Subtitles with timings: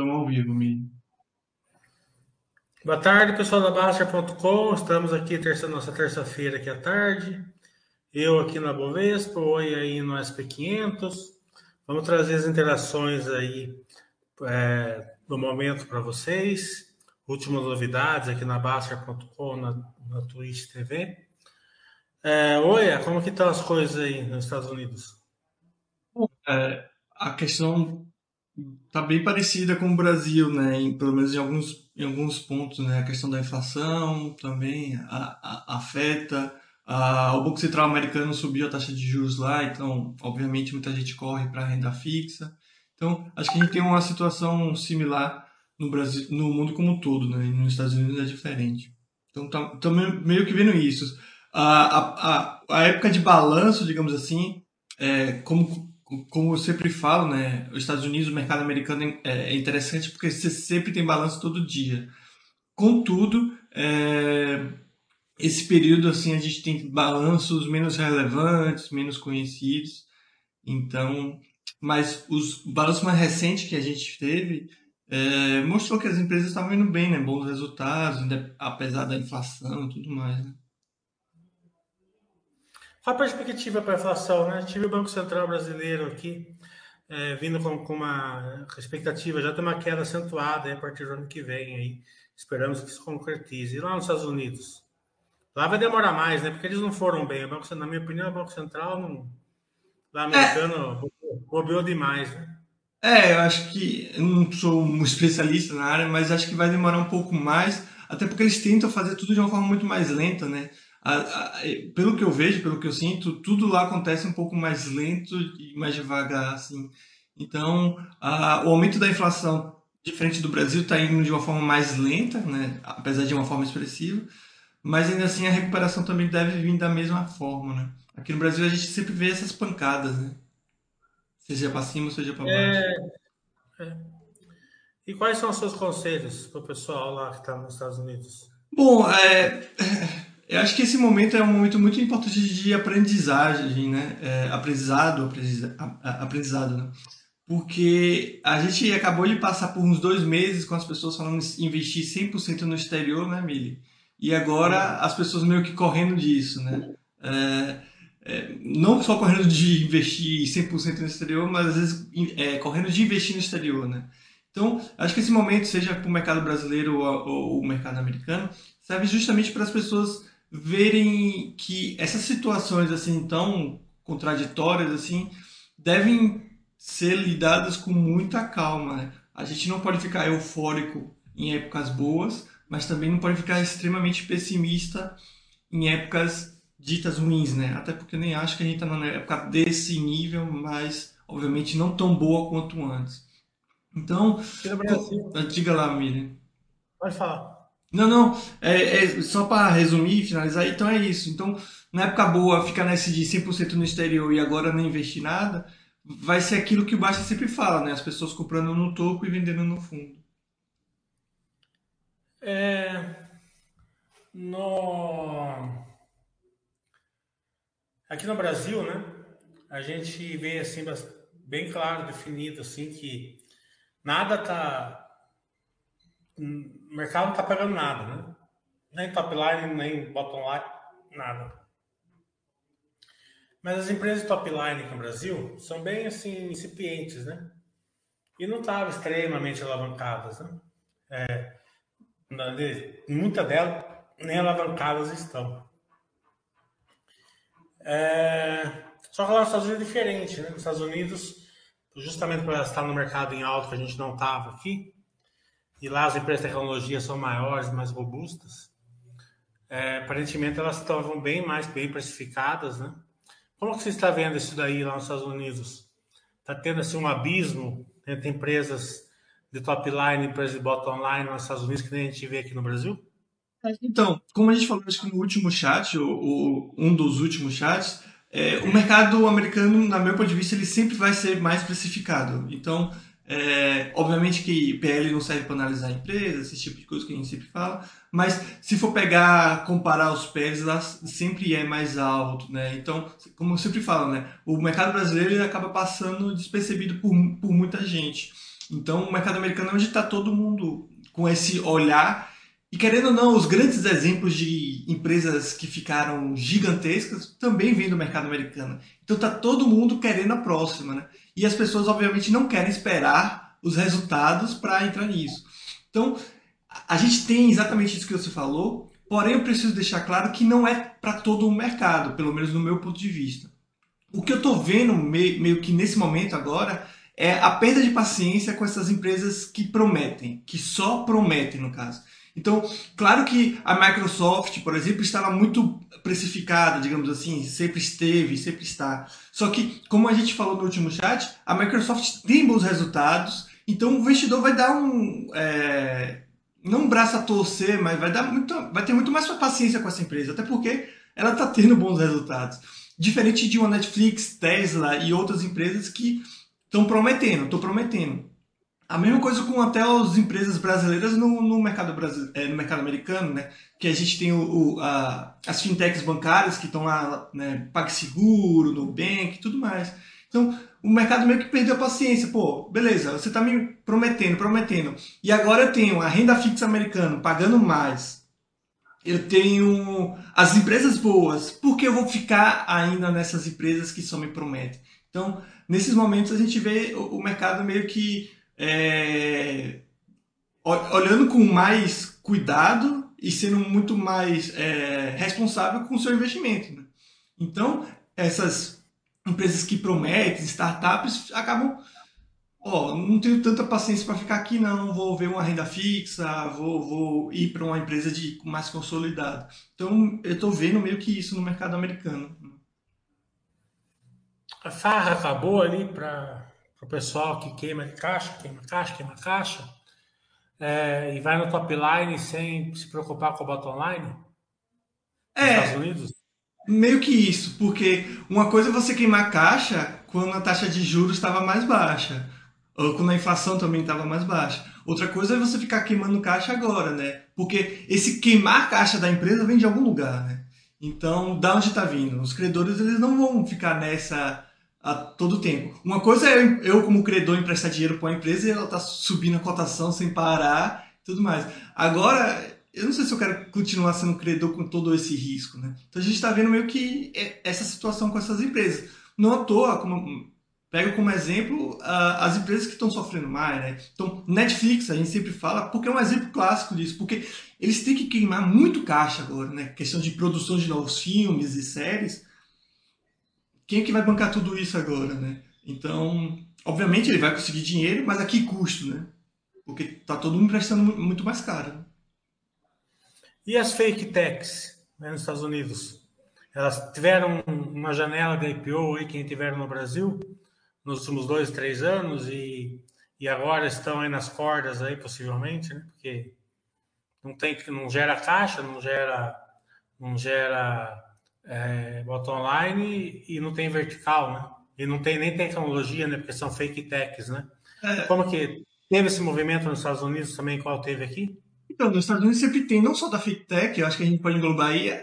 [0.00, 0.90] Estamos ao vivo, Mi.
[2.82, 4.72] Boa tarde, pessoal da Baster.com.
[4.72, 7.44] Estamos aqui terça, nossa terça-feira aqui à tarde.
[8.10, 11.12] Eu aqui na Bovespa, oi aí no SP500.
[11.86, 13.78] Vamos trazer as interações aí
[14.44, 16.96] é, do momento para vocês.
[17.28, 19.72] Últimas novidades aqui na Baster.com, na,
[20.08, 21.14] na Twitch TV.
[22.24, 25.20] É, oi, como que estão as coisas aí nos Estados Unidos?
[26.48, 28.09] É, a questão
[28.86, 30.80] está bem parecida com o Brasil, né?
[30.80, 32.98] Em, pelo menos em alguns, em alguns pontos, né?
[32.98, 36.52] A questão da inflação também a, a, afeta.
[36.86, 41.14] A, o Banco Central americano subiu a taxa de juros lá, então, obviamente, muita gente
[41.14, 42.52] corre para a renda fixa.
[42.96, 45.46] Então, acho que a gente tem uma situação similar
[45.78, 47.46] no Brasil, no mundo como um todo, né?
[47.46, 48.92] E nos Estados Unidos é diferente.
[49.30, 51.16] Então, estamos tá, meio que vendo isso.
[51.52, 54.62] A, a, a, época de balanço, digamos assim,
[54.98, 55.89] é, como
[56.28, 60.30] como eu sempre falo, né, os Estados Unidos, o mercado americano é, é interessante porque
[60.30, 62.08] você sempre tem balanço todo dia.
[62.74, 64.72] Contudo, é,
[65.38, 70.04] esse período assim a gente tem balanços menos relevantes, menos conhecidos.
[70.66, 71.40] Então,
[71.80, 74.68] mas os balanços mais recentes que a gente teve
[75.08, 78.22] é, mostrou que as empresas estavam indo bem, né, bons resultados,
[78.58, 80.44] apesar da inflação e tudo mais.
[80.44, 80.54] Né?
[83.02, 84.48] Qual a perspectiva para a inflação?
[84.48, 84.62] Né?
[84.66, 86.54] Tive o Banco Central brasileiro aqui
[87.08, 91.12] é, vindo com, com, uma expectativa, já tem uma queda acentuada aí, a partir do
[91.14, 91.76] ano que vem.
[91.76, 92.02] Aí.
[92.36, 93.76] Esperamos que isso concretize.
[93.76, 94.84] E lá nos Estados Unidos?
[95.54, 96.50] Lá vai demorar mais, né?
[96.50, 97.44] Porque eles não foram bem.
[97.44, 99.28] O Banco, na minha opinião, o Banco Central não,
[100.12, 101.36] lá americano é.
[101.48, 102.56] bobeou demais, né?
[103.02, 106.68] É, eu acho que eu não sou um especialista na área, mas acho que vai
[106.70, 110.10] demorar um pouco mais, até porque eles tentam fazer tudo de uma forma muito mais
[110.10, 110.70] lenta, né?
[111.02, 111.60] A, a,
[111.94, 115.34] pelo que eu vejo, pelo que eu sinto, tudo lá acontece um pouco mais lento
[115.58, 116.90] e mais devagar, assim.
[117.38, 121.96] Então, a, o aumento da inflação, diferente do Brasil, está indo de uma forma mais
[121.96, 122.78] lenta, né?
[122.82, 124.26] apesar de uma forma expressiva,
[124.82, 127.74] mas ainda assim a recuperação também deve vir da mesma forma.
[127.74, 127.90] Né?
[128.16, 130.34] Aqui no Brasil a gente sempre vê essas pancadas, né?
[131.38, 132.58] seja para cima, seja para baixo.
[133.80, 133.96] É, é.
[135.06, 138.50] E quais são os seus conselhos para o pessoal lá que está nos Estados Unidos?
[138.72, 139.68] Bom, é,
[140.50, 144.18] eu acho que esse momento é um momento muito importante de aprendizagem, né?
[144.20, 145.32] É, aprendizado,
[146.02, 146.90] aprendizado, né?
[147.46, 152.04] Porque a gente acabou de passar por uns dois meses com as pessoas falando investir
[152.04, 153.80] 100% no exterior, né, Mili?
[154.18, 156.94] E agora as pessoas meio que correndo disso, né?
[157.22, 157.80] É,
[158.24, 163.02] é, não só correndo de investir 100% no exterior, mas às vezes é, correndo de
[163.02, 164.04] investir no exterior, né?
[164.50, 168.50] Então, acho que esse momento, seja para o mercado brasileiro ou, ou o mercado americano,
[168.82, 175.30] serve justamente para as pessoas verem que essas situações assim tão contraditórias assim
[175.78, 179.12] devem ser lidadas com muita calma.
[179.34, 184.26] A gente não pode ficar eufórico em épocas boas, mas também não pode ficar extremamente
[184.26, 185.16] pessimista
[185.70, 187.74] em épocas ditas ruins, né?
[187.76, 191.76] Até porque eu nem acho que a gente está na época desse nível, mas obviamente
[191.76, 193.28] não tão boa quanto antes.
[193.94, 194.40] Então,
[195.48, 196.30] diga lá, Miriam.
[196.98, 197.59] Pode falar.
[197.92, 201.28] Não, não, é, é só para resumir e finalizar, então é isso.
[201.28, 201.60] Então,
[201.92, 205.66] na época boa, ficar nesse de 100% no exterior e agora não investir nada,
[206.04, 207.92] vai ser aquilo que o Baixa sempre fala, né?
[207.92, 210.16] As pessoas comprando no topo e vendendo no fundo.
[212.40, 213.28] É...
[214.32, 215.84] No...
[218.08, 219.04] Aqui no Brasil, né?
[219.68, 220.84] A gente vê assim
[221.44, 223.36] bem claro, definido assim que
[224.04, 224.99] nada tá
[226.40, 228.36] o mercado não está pagando nada, né?
[228.92, 230.64] Nem top line, nem bottom line,
[231.12, 231.52] nada.
[233.62, 237.50] Mas as empresas top line aqui no Brasil são bem assim incipientes, né?
[238.38, 240.60] E não estavam extremamente alavancadas, né?
[241.10, 241.60] É,
[243.08, 243.84] muita delas
[244.18, 245.68] nem alavancadas estão.
[247.84, 248.62] É,
[249.12, 250.48] só que lá nos Estados Unidos é diferente, né?
[250.48, 251.34] Nos Estados Unidos,
[251.96, 254.94] justamente por estar no mercado em alto que a gente não estava aqui,
[255.80, 258.70] e lá as empresas de tecnologia são maiores, mais robustas,
[259.68, 262.92] é, aparentemente elas estavam bem mais bem precificadas, né?
[263.58, 265.88] Como que você está vendo isso daí lá nos Estados Unidos?
[266.40, 269.08] Está tendo assim um abismo entre empresas
[269.52, 272.38] de top line, empresas de bottom line nos Estados Unidos que nem a gente vê
[272.38, 272.98] aqui no Brasil?
[273.82, 278.02] Então, como a gente falou acho que no último chat, ou um dos últimos chats,
[278.32, 282.46] é, o mercado americano, na meu ponto de vista, ele sempre vai ser mais precificado.
[282.52, 282.90] Então,
[283.32, 287.12] é, obviamente que PL não serve para analisar a empresa, esse tipo de coisa que
[287.12, 291.96] a gente sempre fala, mas se for pegar, comparar os PLs, lá sempre é mais
[291.96, 292.74] alto, né?
[292.74, 294.26] Então, como eu sempre falo, né?
[294.44, 298.32] O mercado brasileiro acaba passando despercebido por, por muita gente.
[298.68, 302.34] Então, o mercado americano é onde está todo mundo com esse olhar.
[302.72, 307.96] E querendo ou não, os grandes exemplos de empresas que ficaram gigantescas também vêm do
[307.96, 308.80] mercado americano.
[309.04, 310.94] Então, está todo mundo querendo a próxima.
[310.96, 311.06] Né?
[311.40, 315.42] E as pessoas, obviamente, não querem esperar os resultados para entrar nisso.
[315.88, 316.14] Então,
[316.86, 320.68] a gente tem exatamente isso que você falou, porém eu preciso deixar claro que não
[320.68, 323.50] é para todo o mercado, pelo menos no meu ponto de vista.
[324.12, 327.88] O que eu estou vendo meio, meio que nesse momento agora é a perda de
[327.88, 332.02] paciência com essas empresas que prometem, que só prometem no caso.
[332.36, 332.62] Então,
[332.96, 339.06] claro que a Microsoft, por exemplo, estava muito precificada, digamos assim, sempre esteve, sempre está.
[339.32, 343.90] Só que, como a gente falou no último chat, a Microsoft tem bons resultados, então
[343.90, 345.28] o investidor vai dar um.
[345.34, 346.22] É,
[346.62, 349.88] não um braço a torcer, mas vai, dar muito, vai ter muito mais paciência com
[349.88, 352.58] essa empresa, até porque ela está tendo bons resultados.
[352.98, 356.22] Diferente de uma Netflix, Tesla e outras empresas que
[356.66, 358.29] estão prometendo, estão prometendo.
[358.90, 362.28] A mesma coisa com até as empresas brasileiras no, no mercado, brasile...
[362.34, 363.48] É, no mercado americano, né?
[363.78, 367.68] Que a gente tem o, o a, as fintechs bancárias que estão lá, né?
[367.72, 369.94] PagSeguro, Nubank e tudo mais.
[370.28, 372.28] Então, o mercado meio que perdeu a paciência.
[372.32, 374.96] Pô, beleza, você está me prometendo, prometendo.
[375.22, 378.24] E agora eu tenho a renda fixa americana pagando mais.
[379.04, 381.52] Eu tenho as empresas boas.
[381.52, 384.80] Por que eu vou ficar ainda nessas empresas que só me prometem?
[385.08, 389.80] Então, nesses momentos a gente vê o mercado meio que é,
[390.62, 396.70] olhando com mais cuidado e sendo muito mais é, responsável com o seu investimento.
[396.74, 396.84] Né?
[397.38, 398.84] Então, essas
[399.26, 401.78] empresas que prometem, startups, acabam.
[402.62, 404.92] Ó, não tenho tanta paciência para ficar aqui, não.
[404.92, 409.48] Vou ver uma renda fixa, vou, vou ir para uma empresa de mais consolidada.
[409.74, 412.36] Então, eu estou vendo meio que isso no mercado americano.
[414.62, 416.39] A farra acabou ali para para
[416.82, 419.62] o pessoal que queima caixa, queima caixa, queima caixa,
[420.58, 424.14] é, e vai no top line sem se preocupar com o bottom line?
[425.34, 426.12] É, Estados Unidos?
[426.68, 431.16] Meio que isso, porque uma coisa é você queimar caixa quando a taxa de juros
[431.16, 432.28] estava mais baixa,
[432.76, 434.64] ou quando a inflação também estava mais baixa.
[434.86, 437.22] Outra coisa é você ficar queimando caixa agora, né?
[437.36, 440.44] Porque esse queimar caixa da empresa vem de algum lugar, né?
[440.80, 442.20] Então, da onde está vindo?
[442.20, 444.46] Os credores eles não vão ficar nessa
[444.82, 445.78] a todo tempo.
[445.84, 449.36] Uma coisa é eu, como credor, emprestar dinheiro para uma empresa e ela tá subindo
[449.36, 451.46] a cotação sem parar tudo mais.
[451.74, 455.74] Agora, eu não sei se eu quero continuar sendo credor com todo esse risco, né?
[455.88, 458.90] Então a gente está vendo meio que é essa situação com essas empresas.
[459.18, 460.30] Não à toa, como,
[460.70, 463.78] pego como exemplo as empresas que estão sofrendo mais, né?
[463.92, 467.26] Então, Netflix, a gente sempre fala, porque é um exemplo clássico disso, porque
[467.58, 469.66] eles têm que queimar muito caixa agora, né?
[469.68, 472.24] Questão de produção de novos filmes e séries
[473.70, 475.44] quem é que vai bancar tudo isso agora, né?
[475.64, 479.06] Então, obviamente ele vai conseguir dinheiro, mas a que custo, né?
[479.64, 481.84] Porque tá todo mundo prestando muito mais caro.
[483.46, 486.04] E as fake techs né, nos Estados Unidos?
[486.52, 490.18] Elas tiveram uma janela de IPO aí, quem tiveram no Brasil,
[490.84, 492.84] nos últimos dois, três anos, e,
[493.20, 495.86] e agora estão aí nas cordas aí, possivelmente, né?
[495.92, 496.34] Porque
[497.22, 499.40] não tem, não gera caixa, não gera,
[499.96, 501.09] não gera
[501.50, 504.44] é, bota online e não tem vertical, né?
[504.78, 506.16] E não tem nem tecnologia, né?
[506.16, 507.44] Porque são fake techs, né?
[507.82, 508.02] É.
[508.02, 511.36] Como que teve esse movimento nos Estados Unidos também, qual teve aqui?
[511.68, 514.06] Então, nos Estados Unidos sempre tem, não só da fake tech, eu acho que a
[514.06, 515.00] gente pode englobar aí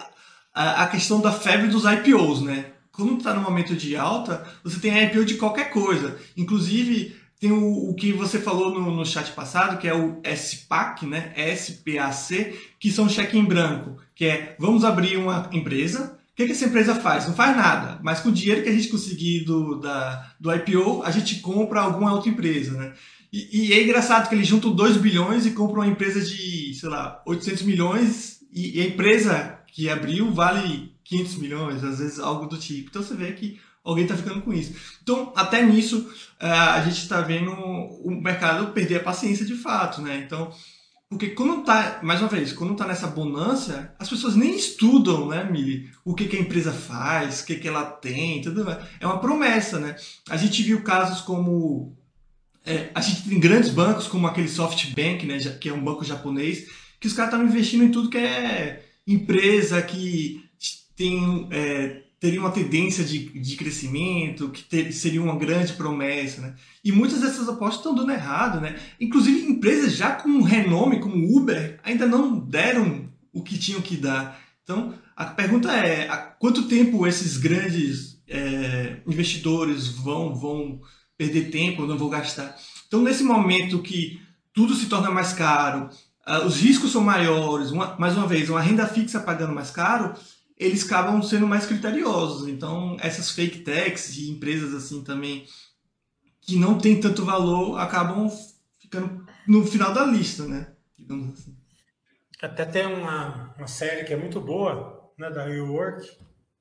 [0.53, 2.71] a, a questão da febre dos IPOs, né?
[2.93, 6.17] Quando está no momento de alta, você tem IPO de qualquer coisa.
[6.35, 11.05] Inclusive, tem o, o que você falou no, no chat passado, que é o SPAC,
[11.05, 11.33] né?
[11.55, 16.65] SPAC, que são cheque em branco, que é vamos abrir uma empresa, que, que essa
[16.65, 17.27] empresa faz?
[17.27, 21.01] Não faz nada, mas com o dinheiro que a gente conseguir do, da, do IPO,
[21.03, 22.93] a gente compra alguma outra empresa, né?
[23.33, 26.87] E, e, é engraçado que eles juntam 2 bilhões e compram uma empresa de, sei
[26.87, 32.45] lá, 800 milhões e, e a empresa que abriu vale 500 milhões, às vezes algo
[32.45, 32.89] do tipo.
[32.89, 34.75] Então você vê que alguém está ficando com isso.
[35.01, 36.07] Então, até nisso,
[36.39, 40.23] eh, a gente está vendo o mercado perder a paciência de fato, né?
[40.25, 40.51] Então,
[41.09, 45.49] porque quando tá, mais uma vez, quando tá nessa bonança, as pessoas nem estudam, né,
[45.49, 45.89] Mili?
[46.03, 48.79] O que, que a empresa faz, o que, que ela tem, tudo mais.
[48.99, 49.95] É uma promessa, né?
[50.29, 51.95] A gente viu casos como.
[52.65, 56.67] É, a gente tem grandes bancos, como aquele SoftBank, né, que é um banco japonês,
[56.99, 60.43] que os caras estavam investindo em tudo que é empresa que
[60.93, 61.47] tem.
[61.51, 66.55] É, teria uma tendência de, de crescimento, que ter, seria uma grande promessa, né?
[66.83, 68.79] E muitas dessas apostas estão dando errado, né?
[68.99, 74.39] Inclusive empresas já com renome como Uber ainda não deram o que tinham que dar.
[74.63, 80.81] Então a pergunta é: há quanto tempo esses grandes é, investidores vão vão
[81.17, 82.55] perder tempo, não vou gastar.
[82.87, 84.21] Então, nesse momento que
[84.53, 85.89] tudo se torna mais caro,
[86.27, 90.13] uh, os riscos são maiores, uma, mais uma vez, uma renda fixa pagando mais caro,
[90.57, 92.47] eles acabam sendo mais criteriosos.
[92.47, 95.45] Então, essas fake techs e empresas assim também
[96.41, 98.29] que não tem tanto valor acabam
[98.79, 100.73] ficando no final da lista, né?
[100.97, 101.57] Digamos assim.
[102.41, 106.07] Até tem uma, uma série que é muito boa, né, da Rework,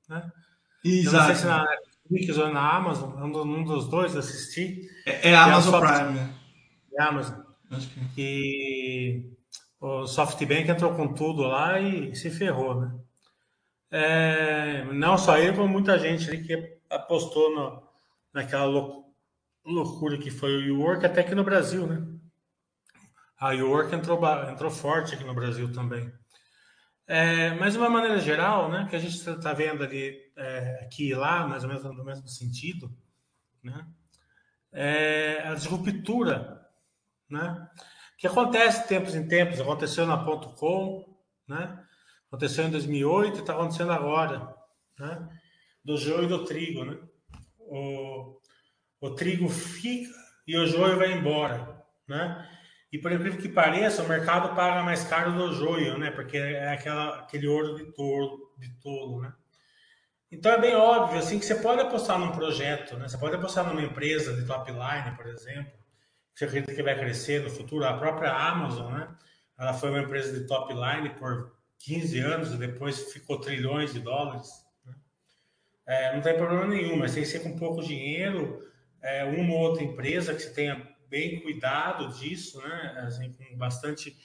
[0.09, 0.31] né?
[0.83, 1.15] Exato.
[1.15, 4.81] Eu não sei se na Netflix ou na Amazon, um dos dois assisti.
[5.05, 6.35] É, é a Amazon é Prime, né?
[6.93, 7.39] É a Amazon.
[7.71, 8.01] Acho que...
[8.17, 9.37] E
[9.79, 12.91] o SoftBank entrou com tudo lá e se ferrou, né?
[13.89, 17.87] É, não só ele, como muita gente ali que apostou no,
[18.33, 18.65] naquela
[19.65, 22.05] loucura que foi o Work até aqui no Brasil, né?
[23.39, 26.11] A York entrou, entrou forte aqui no Brasil também.
[27.05, 31.09] É, mas de uma maneira geral, né, que a gente está vendo ali é, aqui
[31.09, 32.91] e lá, mais ou menos no mesmo sentido,
[33.63, 33.87] né,
[34.73, 36.67] é a disruptura,
[37.29, 37.69] né,
[38.17, 41.17] que acontece tempos em tempos, aconteceu na ponto .com,
[41.47, 41.81] né,
[42.27, 44.55] aconteceu em 2008 e está acontecendo agora,
[44.99, 45.29] né,
[45.83, 46.97] do joio e do trigo, né,
[47.59, 48.39] o,
[49.01, 50.13] o trigo fica
[50.45, 52.47] e o joio vai embora, né,
[52.91, 56.09] e por incrível que pareça, o mercado paga mais caro do joio, né?
[56.11, 59.33] Porque é aquela, aquele ouro de tolo, de tolo, né?
[60.31, 63.07] Então é bem óbvio assim que você pode apostar num projeto, né?
[63.07, 65.71] Você pode apostar numa empresa de top line, por exemplo,
[66.33, 67.85] que você acredita que vai crescer no futuro.
[67.85, 69.09] A própria Amazon, né?
[69.59, 74.49] Ela foi uma empresa de top line por 15 anos depois ficou trilhões de dólares.
[74.85, 74.93] Né?
[75.87, 78.61] É, não tem problema nenhum, mas tem que ser com pouco dinheiro,
[79.01, 83.03] é, uma ou outra empresa que você tenha bem cuidado disso, né?
[83.07, 84.17] Assim, com bastante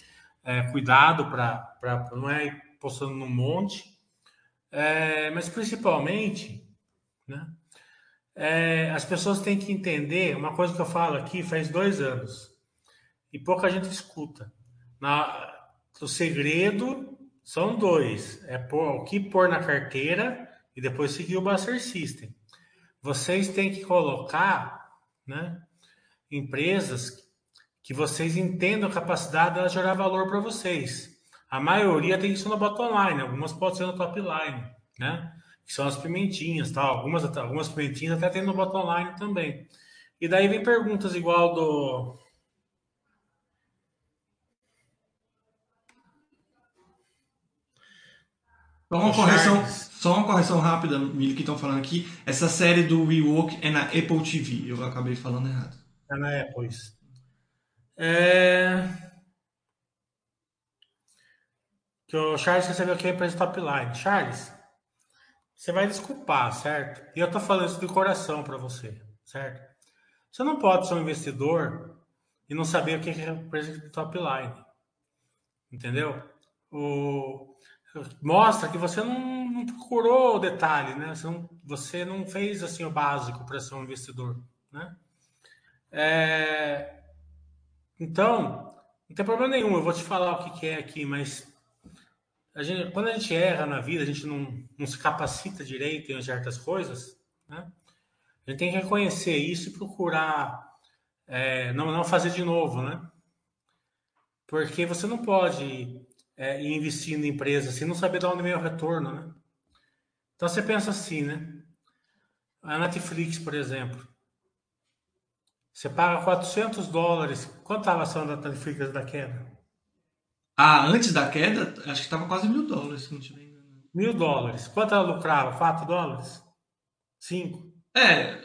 [0.45, 3.97] é, cuidado para não é postando no monte,
[4.71, 6.67] é, mas principalmente,
[7.27, 7.47] né?
[8.35, 12.51] É, as pessoas têm que entender uma coisa que eu falo aqui faz dois anos
[13.31, 14.51] e pouca gente escuta.
[14.99, 15.53] Na,
[16.01, 17.12] o segredo
[17.43, 22.35] são dois: é pôr, o que pôr na carteira e depois seguir o Buster System.
[23.01, 24.91] Vocês têm que colocar,
[25.27, 25.61] né?
[26.31, 27.23] empresas
[27.83, 31.21] que vocês entendam a capacidade de gerar valor para vocês.
[31.51, 34.65] A maioria tem isso no bottom line, algumas podem ser no top line,
[34.99, 35.33] né?
[35.67, 36.83] Que são as pimentinhas, tá?
[36.83, 39.69] Algumas, algumas pimentinhas até tem no bottom line também.
[40.21, 42.19] E daí vem perguntas igual do.
[48.93, 52.07] Só uma correção, só uma correção rápida, Mili, que estão falando aqui.
[52.27, 54.71] Essa série do WeWork é na Apple TV.
[54.71, 55.79] Eu acabei falando errado.
[56.11, 56.93] É na Apple isso.
[57.97, 58.87] É...
[62.07, 63.95] Que o Charles recebeu aqui a empresa top line.
[63.95, 64.53] Charles,
[65.57, 67.03] você vai desculpar, certo?
[67.17, 69.75] E eu tô falando isso de coração para você, certo?
[70.31, 71.99] Você não pode ser um investidor
[72.47, 74.55] e não saber o que é a empresa de top line.
[75.73, 76.23] Entendeu?
[76.71, 77.57] O...
[78.23, 81.15] Mostra que você não, não procurou o detalhe, né?
[81.15, 84.97] Você não, você não fez assim o básico para ser um investidor, né?
[85.91, 87.03] É...
[88.01, 88.75] Então,
[89.09, 91.53] não tem problema nenhum, eu vou te falar o que, que é aqui, mas
[92.55, 96.11] a gente, quando a gente erra na vida, a gente não, não se capacita direito
[96.13, 97.19] em certas coisas,
[97.49, 97.71] né?
[98.47, 100.73] A gente tem que reconhecer isso e procurar
[101.27, 103.01] é, não, não fazer de novo, né?
[104.47, 106.01] Porque você não pode
[106.37, 109.33] é, ir investindo em empresa sem não saber de onde vem o retorno, né?
[110.37, 111.63] Então você pensa assim, né?
[112.63, 114.07] A Netflix, por exemplo,
[115.73, 117.51] você paga 400 dólares.
[117.65, 119.51] Quanto estava a ação da Netflix da queda?
[120.57, 123.83] Ah, antes da queda, acho que estava quase mil dólares, se não tiver engano.
[123.95, 124.69] Mil dólares.
[124.69, 125.57] Quanto ela lucrava?
[125.57, 126.43] 4 dólares?
[127.21, 127.73] 5?
[127.97, 128.41] É,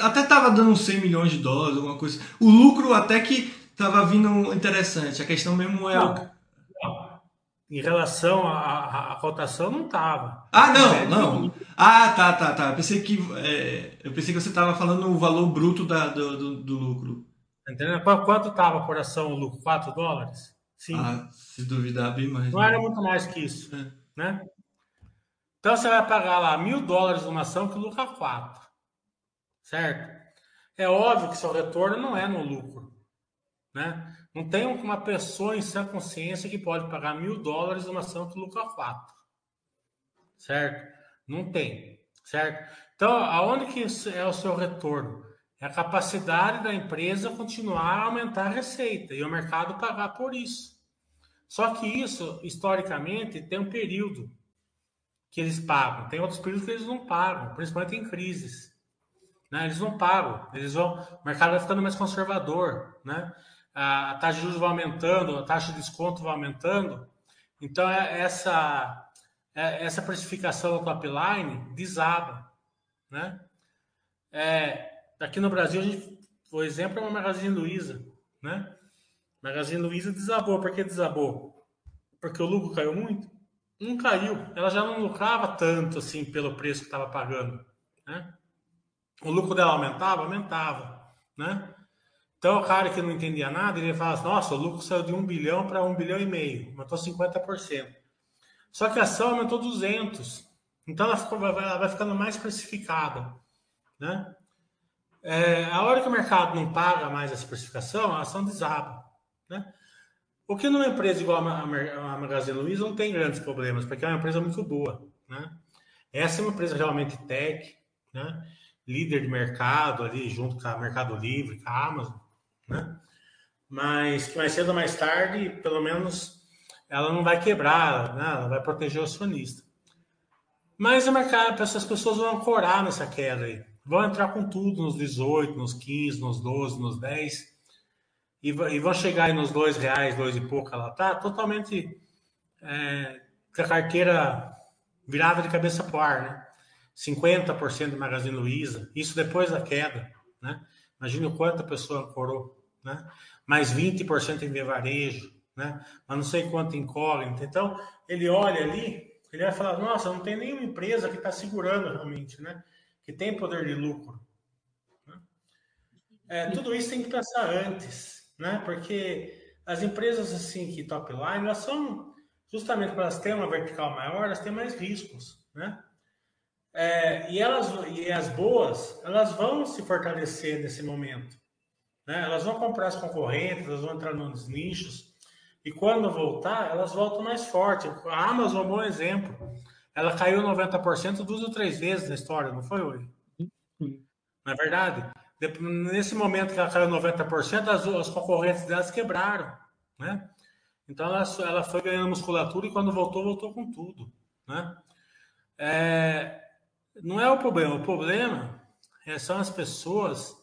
[0.00, 2.20] até estava dando 100 milhões de dólares, alguma coisa.
[2.40, 5.20] O lucro até que estava vindo interessante.
[5.22, 5.96] A questão mesmo é...
[5.96, 6.31] Não.
[7.72, 10.46] Em relação à, à, cotação, não estava.
[10.52, 11.54] Ah, não, não.
[11.74, 12.68] Ah, tá, tá, tá.
[12.68, 16.36] Eu pensei que, é, eu pensei que você estava falando o valor bruto da, do,
[16.36, 17.26] do, do lucro.
[17.66, 17.98] Entendeu?
[18.02, 19.58] Quanto estava por ação o lucro?
[19.62, 20.54] 4 dólares?
[20.76, 20.96] Sim.
[20.98, 22.52] Ah, se duvidar, bem mais.
[22.52, 22.68] Não né?
[22.68, 23.74] era muito mais que isso.
[23.74, 23.90] É.
[24.18, 24.46] Né?
[25.58, 28.60] Então você vai pagar lá mil dólares numa ação que lucra 4.
[29.62, 30.12] Certo?
[30.76, 32.92] É óbvio que seu retorno não é no lucro.
[33.74, 34.11] Né?
[34.34, 38.64] Não tem uma pessoa em sã consciência que pode pagar mil dólares numa que lucra
[38.64, 39.14] 4.
[40.38, 40.92] Certo?
[41.28, 42.74] Não tem, certo?
[42.96, 43.82] Então, aonde que
[44.14, 45.22] é o seu retorno?
[45.60, 50.34] É a capacidade da empresa continuar a aumentar a receita e o mercado pagar por
[50.34, 50.80] isso.
[51.46, 54.30] Só que isso, historicamente, tem um período
[55.30, 56.08] que eles pagam.
[56.08, 58.72] Tem outros períodos que eles não pagam, principalmente em crises.
[59.50, 59.66] Né?
[59.66, 63.30] Eles não pagam, eles vão, o mercado vai ficando mais conservador, né?
[63.74, 67.06] A, taxa de juros vai aumentando, a taxa de desconto vai aumentando.
[67.60, 69.08] Então, é, essa,
[69.54, 72.50] é, essa precificação do top line desaba,
[73.10, 73.40] né?
[74.30, 76.18] É, aqui no Brasil, a gente,
[76.50, 78.04] o exemplo é uma Magazine Luiza,
[78.42, 78.74] né?
[79.42, 80.60] Magazine Luiza desabou.
[80.60, 81.66] Por que desabou?
[82.20, 83.30] Porque o lucro caiu muito?
[83.80, 84.36] Não caiu.
[84.54, 87.64] Ela já não lucrava tanto assim pelo preço que estava pagando,
[88.06, 88.32] né?
[89.22, 90.22] O lucro dela aumentava?
[90.22, 91.74] Aumentava, né?
[92.42, 95.12] Então, o cara que não entendia nada, ele fala assim, nossa, o lucro saiu de
[95.12, 97.86] 1 bilhão para 1 bilhão e meio, aumentou 50%.
[98.72, 100.44] Só que a ação aumentou 200.
[100.84, 103.32] Então, ela, ficou, ela vai ficando mais precificada,
[103.96, 104.34] né?
[105.22, 109.04] É, a hora que o mercado não paga mais essa precificação, a ação desaba,
[109.48, 109.72] né?
[110.48, 114.18] O que numa empresa igual a Magazine Luiza não tem grandes problemas, porque é uma
[114.18, 115.48] empresa muito boa, né?
[116.12, 117.72] Essa é uma empresa realmente tech,
[118.12, 118.44] né?
[118.84, 122.21] líder de mercado ali, junto com a Mercado Livre, com a Amazon,
[122.72, 122.98] né?
[123.68, 126.42] Mas mais cedo ou mais tarde, pelo menos,
[126.88, 128.24] ela não vai quebrar, né?
[128.24, 129.62] Ela vai proteger o acionista.
[130.76, 133.64] Mas o mercado, essas pessoas vão ancorar nessa queda aí.
[133.84, 137.52] Vão entrar com tudo nos 18, nos 15, nos 12, nos 10.
[138.42, 142.00] E, vão chegar aí nos 2 reais, dois e pouco ela tá, totalmente
[142.60, 143.20] é,
[143.54, 144.56] com a carteira
[145.06, 146.46] virada de cabeça para o ar, né?
[146.96, 150.10] 50% do Magazine Luiza, isso depois da queda,
[150.40, 150.60] né?
[151.00, 153.08] Imagina o quanto a pessoa ancorou, né?
[153.46, 155.84] Mais 20% em varejo, né?
[156.06, 157.44] Mas não sei quanto incógnito.
[157.44, 161.90] Então, ele olha ali, ele vai falar, nossa, não tem nenhuma empresa que está segurando
[161.90, 162.62] realmente, né?
[163.02, 164.20] Que tem poder de lucro.
[165.06, 165.20] Né?
[166.28, 168.60] É, tudo isso tem que pensar antes, né?
[168.64, 172.12] Porque as empresas assim que top line, elas são
[172.50, 175.82] justamente para elas terem uma vertical maior, elas têm mais riscos, né?
[176.74, 181.41] É, e, elas, e as boas, elas vão se fortalecer nesse momento.
[182.06, 182.22] Né?
[182.22, 185.12] Elas vão comprar as concorrentes, elas vão entrar nos nichos.
[185.64, 187.88] E quando voltar, elas voltam mais forte.
[188.06, 189.52] A Amazon é um bom exemplo.
[189.94, 193.08] Ela caiu 90% duas ou três vezes na história, não foi hoje?
[193.78, 195.10] Não é verdade?
[195.60, 199.56] Nesse momento que ela caiu 90%, as, as concorrentes delas quebraram.
[199.98, 200.28] Né?
[200.88, 204.12] Então ela, ela foi ganhando musculatura e quando voltou, voltou com tudo.
[204.48, 204.76] Né?
[205.58, 206.40] É,
[207.02, 207.74] não é o problema.
[207.74, 208.60] O problema
[209.06, 210.41] é, são as pessoas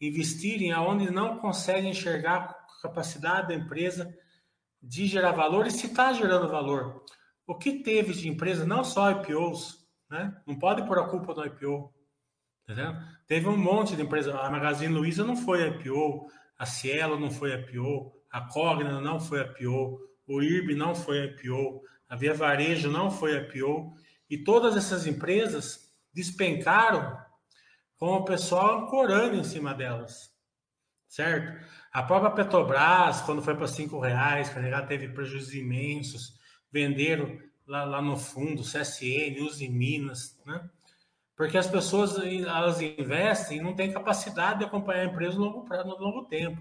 [0.00, 4.14] investirem aonde não conseguem enxergar a capacidade da empresa
[4.82, 7.04] de gerar valor e se está gerando valor.
[7.46, 10.36] O que teve de empresa, não só IPOs, né?
[10.46, 11.92] não pode pôr a culpa no IPO.
[12.64, 12.94] Entendeu?
[13.26, 14.38] Teve um monte de empresa.
[14.38, 19.40] A Magazine Luiza não foi IPO, a Cielo não foi IPO, a Cogna não foi
[19.40, 23.94] IPO, o IRB não foi IPO, a Via Varejo não foi IPO.
[24.28, 27.16] E todas essas empresas despencaram
[27.98, 30.30] com o pessoal ancorando em cima delas,
[31.06, 31.66] certo?
[31.92, 36.38] A própria Petrobras, quando foi para cinco reais, ela teve prejuízos imensos,
[36.70, 40.68] venderam lá, lá no fundo, CSN, Uzi Minas, né?
[41.36, 45.68] Porque as pessoas elas investem e não têm capacidade de acompanhar a empresa no longo,
[45.68, 46.60] no longo tempo.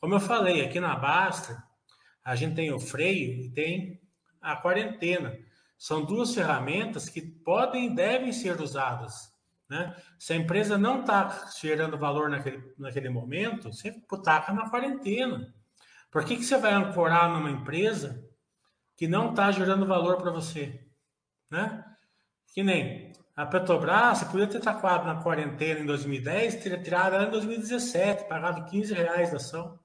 [0.00, 1.62] Como eu falei, aqui na Basta,
[2.22, 4.00] a gente tem o freio e tem
[4.40, 5.38] a quarentena.
[5.78, 9.31] São duas ferramentas que podem e devem ser usadas.
[9.68, 9.96] Né?
[10.18, 15.54] Se a empresa não está gerando valor naquele, naquele momento, você taca na quarentena.
[16.10, 18.22] Por que, que você vai ancorar numa empresa
[18.96, 20.86] que não está gerando valor para você?
[21.50, 21.84] Né?
[22.52, 27.24] Que nem a Petrobras, você podia ter tacado na quarentena em 2010, teria tirado ela
[27.24, 29.78] em 2017, pagado 15 reais da ação.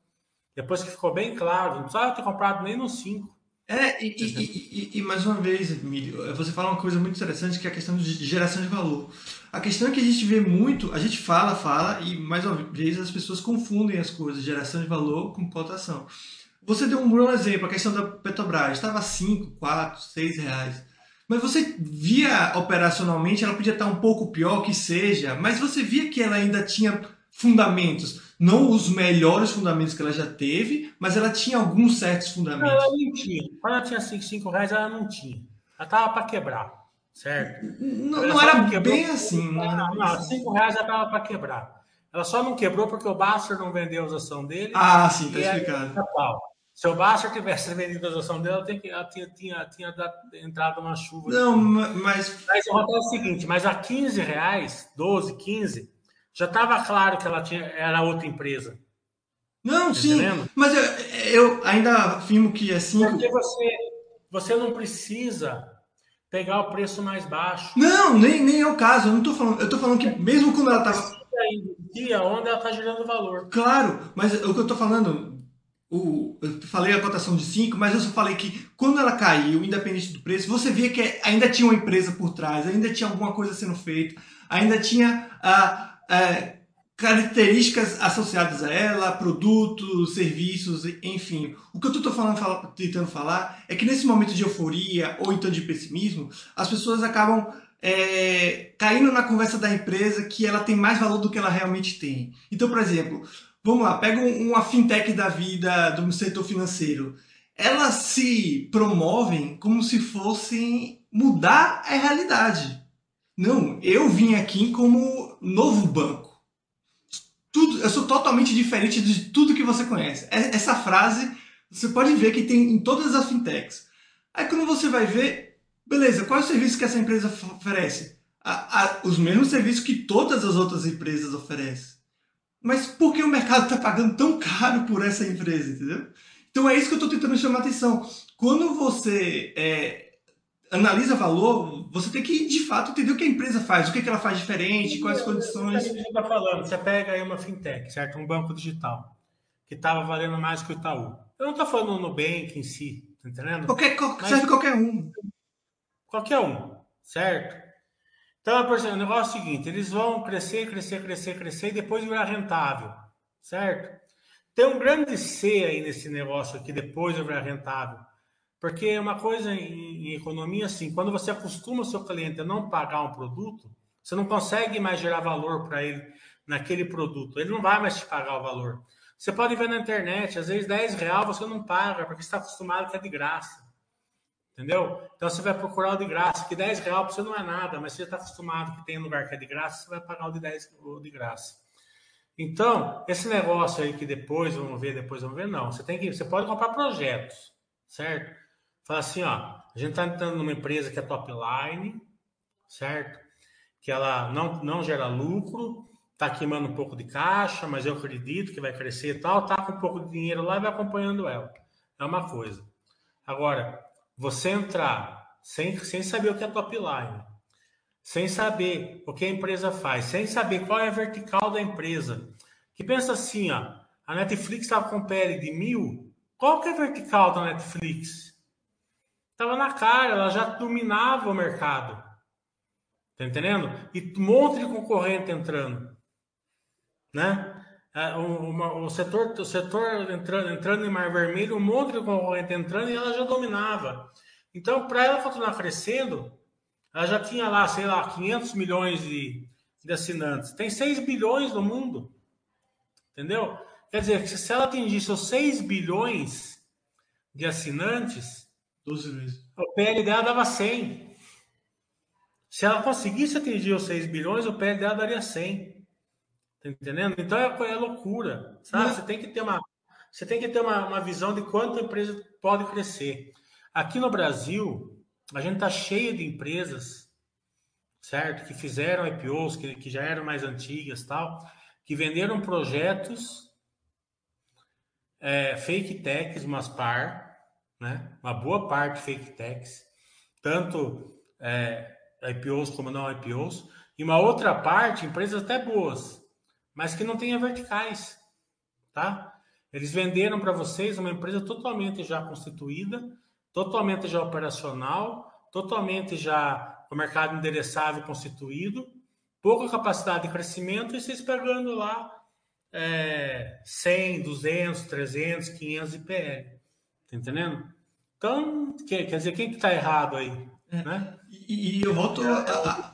[0.53, 3.36] Depois que ficou bem claro, não precisava ter comprado nem no 5.
[3.69, 7.59] É, e, e, e, e, mais uma vez, Emílio, você fala uma coisa muito interessante
[7.59, 9.09] que é a questão de geração de valor.
[9.51, 12.55] A questão é que a gente vê muito, a gente fala, fala, e mais uma
[12.55, 16.07] vez as pessoas confundem as coisas, geração de valor com cotação.
[16.65, 20.83] Você deu um bom exemplo, a questão da Petrobras, estava 5, 4, 6 reais.
[21.27, 26.09] Mas você via operacionalmente, ela podia estar um pouco pior que seja, mas você via
[26.09, 31.29] que ela ainda tinha fundamentos não os melhores fundamentos que ela já teve, mas ela
[31.29, 32.71] tinha alguns certos fundamentos.
[32.71, 33.49] Ela não tinha.
[33.59, 35.41] Quando ela tinha 5 reais, ela não tinha.
[35.79, 36.73] Ela tava para quebrar,
[37.13, 37.65] certo?
[37.79, 39.51] Não, não era bem assim.
[39.51, 41.77] Não, não, não 5 reais ela tava para quebrar.
[42.13, 44.71] Ela só não quebrou porque o Baster não vendeu a ação dele.
[44.75, 45.93] Ah, sim, tá explicado.
[46.73, 50.13] Se o Baster tivesse vendido a ação dele, ela, tinha, ela tinha, tinha, tinha dado,
[50.35, 51.31] entrado uma chuva.
[51.31, 52.45] Não, mas.
[52.47, 55.91] Mas o é o seguinte: mas a 15 reais, 12, 15,
[56.37, 58.77] já estava claro que ela tinha, era outra empresa.
[59.63, 60.13] Não, tá sim.
[60.13, 60.47] Entendendo?
[60.53, 60.83] Mas eu,
[61.31, 63.09] eu, ainda afirmo que cinco.
[63.09, 63.69] Porque você,
[64.29, 65.67] você não precisa
[66.29, 67.71] pegar o preço mais baixo.
[67.75, 69.07] Não, nem, nem é o caso.
[69.07, 69.61] Eu não tô falando.
[69.61, 71.19] Eu tô falando que mesmo quando ela estava.
[71.51, 73.49] investir onde ela está gerando valor.
[73.49, 75.43] Claro, mas o que eu estou falando,
[75.89, 79.63] o, eu falei a cotação de 5, mas eu só falei que quando ela caiu,
[79.63, 83.33] independente do preço, você via que ainda tinha uma empresa por trás, ainda tinha alguma
[83.33, 85.31] coisa sendo feita, ainda tinha
[86.09, 86.53] ah,
[86.95, 91.55] características associadas a ela, produtos, serviços, enfim.
[91.73, 92.39] O que eu estou falando,
[92.75, 97.47] tentando falar é que nesse momento de euforia ou então de pessimismo, as pessoas acabam
[97.81, 101.99] é, caindo na conversa da empresa que ela tem mais valor do que ela realmente
[101.99, 102.33] tem.
[102.51, 103.27] Então, por exemplo,
[103.67, 107.17] Vamos lá, pega uma fintech da vida do setor financeiro.
[107.53, 112.81] Elas se promovem como se fossem mudar a realidade.
[113.37, 116.37] Não, eu vim aqui como novo banco.
[117.51, 120.27] Tudo, eu sou totalmente diferente de tudo que você conhece.
[120.31, 121.31] É, essa frase
[121.69, 123.87] você pode ver que tem em todas as fintechs.
[124.33, 128.17] Aí quando você vai ver, beleza, qual é o serviço que essa empresa oferece?
[128.43, 131.97] A, a, os mesmos serviços que todas as outras empresas oferecem.
[132.61, 136.07] Mas por que o mercado está pagando tão caro por essa empresa, entendeu?
[136.49, 138.09] Então é isso que eu estou tentando chamar a atenção.
[138.35, 140.06] Quando você é,
[140.71, 144.01] analisa valor, você tem que de fato entender o que a empresa faz, o que,
[144.01, 145.85] que ela faz diferente, quais as condições.
[145.85, 148.17] É, você está falando, você pega aí uma fintech, certo?
[148.17, 149.15] Um banco digital,
[149.67, 151.15] que estava valendo mais que o Itaú.
[151.39, 153.65] Eu não estou falando no Nubank em si, tá entendendo?
[153.65, 155.11] Qualquer, Mas, serve qualquer um.
[156.07, 157.67] Qualquer um, certo?
[158.41, 162.23] Então, o negócio é o seguinte: eles vão crescer, crescer, crescer, crescer e depois virar
[162.23, 162.93] rentável,
[163.41, 163.97] certo?
[164.55, 167.99] Tem um grande C aí nesse negócio aqui, depois virar rentável.
[168.67, 172.69] Porque uma coisa em, em economia, assim, quando você acostuma o seu cliente a não
[172.69, 173.71] pagar um produto,
[174.03, 176.05] você não consegue mais gerar valor para ele
[176.45, 177.39] naquele produto.
[177.39, 178.83] Ele não vai mais te pagar o valor.
[179.17, 182.91] Você pode ver na internet, às vezes 10 real você não paga, porque está acostumado
[182.91, 183.65] que é de graça.
[184.51, 185.01] Entendeu?
[185.15, 187.79] Então você vai procurar o de graça, que 10 reais para você não é nada,
[187.79, 190.27] mas você está acostumado que tem um lugar que é de graça, você vai pagar
[190.27, 191.55] o de 10 o de graça.
[192.37, 195.71] Então, esse negócio aí que depois vamos ver, depois vamos ver, não.
[195.71, 197.53] Você tem que, você pode comprar projetos,
[197.87, 198.36] certo?
[198.87, 202.01] Fala assim, ó, a gente está entrando numa empresa que é top line,
[202.69, 203.19] certo?
[203.81, 208.53] Que ela não, não gera lucro, está queimando um pouco de caixa, mas eu acredito
[208.53, 211.27] que vai crescer e tal, tá com um pouco de dinheiro lá e vai acompanhando
[211.27, 211.53] ela.
[211.99, 212.65] É uma coisa.
[213.25, 213.77] Agora,
[214.17, 217.21] você entrar sem, sem saber o que é top line,
[218.01, 222.33] sem saber o que a empresa faz, sem saber qual é a vertical da empresa,
[222.73, 223.69] que pensa assim, ó,
[224.05, 228.36] a Netflix estava com PL de mil, qual que é a vertical da Netflix?
[229.37, 232.03] Estava na cara, ela já dominava o mercado.
[233.15, 233.69] Tá entendendo?
[233.93, 235.95] E um monte de concorrente entrando.
[237.13, 237.53] Né?
[237.93, 242.51] É, o, o, setor, o setor entrando, entrando em Mar Vermelho, um monte de concorrente
[242.51, 244.11] entrando e ela já dominava.
[244.55, 246.35] Então, para ela continuar crescendo,
[246.91, 249.47] ela já tinha lá, sei lá, 500 milhões de,
[249.85, 250.53] de assinantes.
[250.53, 252.11] Tem 6 bilhões no mundo.
[253.11, 253.55] Entendeu?
[253.91, 256.59] Quer dizer, se ela atingisse os 6 bilhões
[257.35, 258.46] de assinantes,
[258.87, 259.51] 12 vezes.
[259.57, 261.13] o PL dela dava 100.
[262.49, 265.85] Se ela conseguisse atingir os 6 bilhões, o PL dela daria 100.
[266.63, 267.15] Tá entendendo?
[267.17, 268.95] Então é, é loucura, sabe?
[268.95, 269.59] Você tem que ter uma,
[270.09, 273.33] você tem que ter uma, uma visão de quanto a empresa pode crescer.
[273.73, 274.97] Aqui no Brasil,
[275.35, 277.11] a gente tá cheio de empresas,
[278.01, 278.47] certo?
[278.47, 281.45] Que fizeram IPOs, que, que já eram mais antigas, tal,
[281.85, 283.51] que venderam projetos
[285.19, 287.26] é, fake techs, umas par,
[287.79, 288.17] né?
[288.23, 289.83] Uma boa parte fake techs,
[290.41, 296.21] tanto é, IPOs como não IPOs, e uma outra parte, empresas até boas,
[296.73, 298.17] mas que não tenha verticais,
[298.93, 299.33] tá?
[299.73, 303.03] Eles venderam para vocês uma empresa totalmente já constituída,
[303.51, 308.87] totalmente já operacional, totalmente já o mercado endereçável constituído,
[309.41, 312.13] pouca capacidade de crescimento e vocês pegando lá
[312.71, 316.56] é, 100, 200, 300, 500 IPL.
[317.09, 317.63] Tá entendendo?
[318.17, 320.31] Então, quer, quer dizer, quem que está errado aí?
[320.71, 321.13] É, né?
[321.47, 322.93] E, e, eu volto a, a,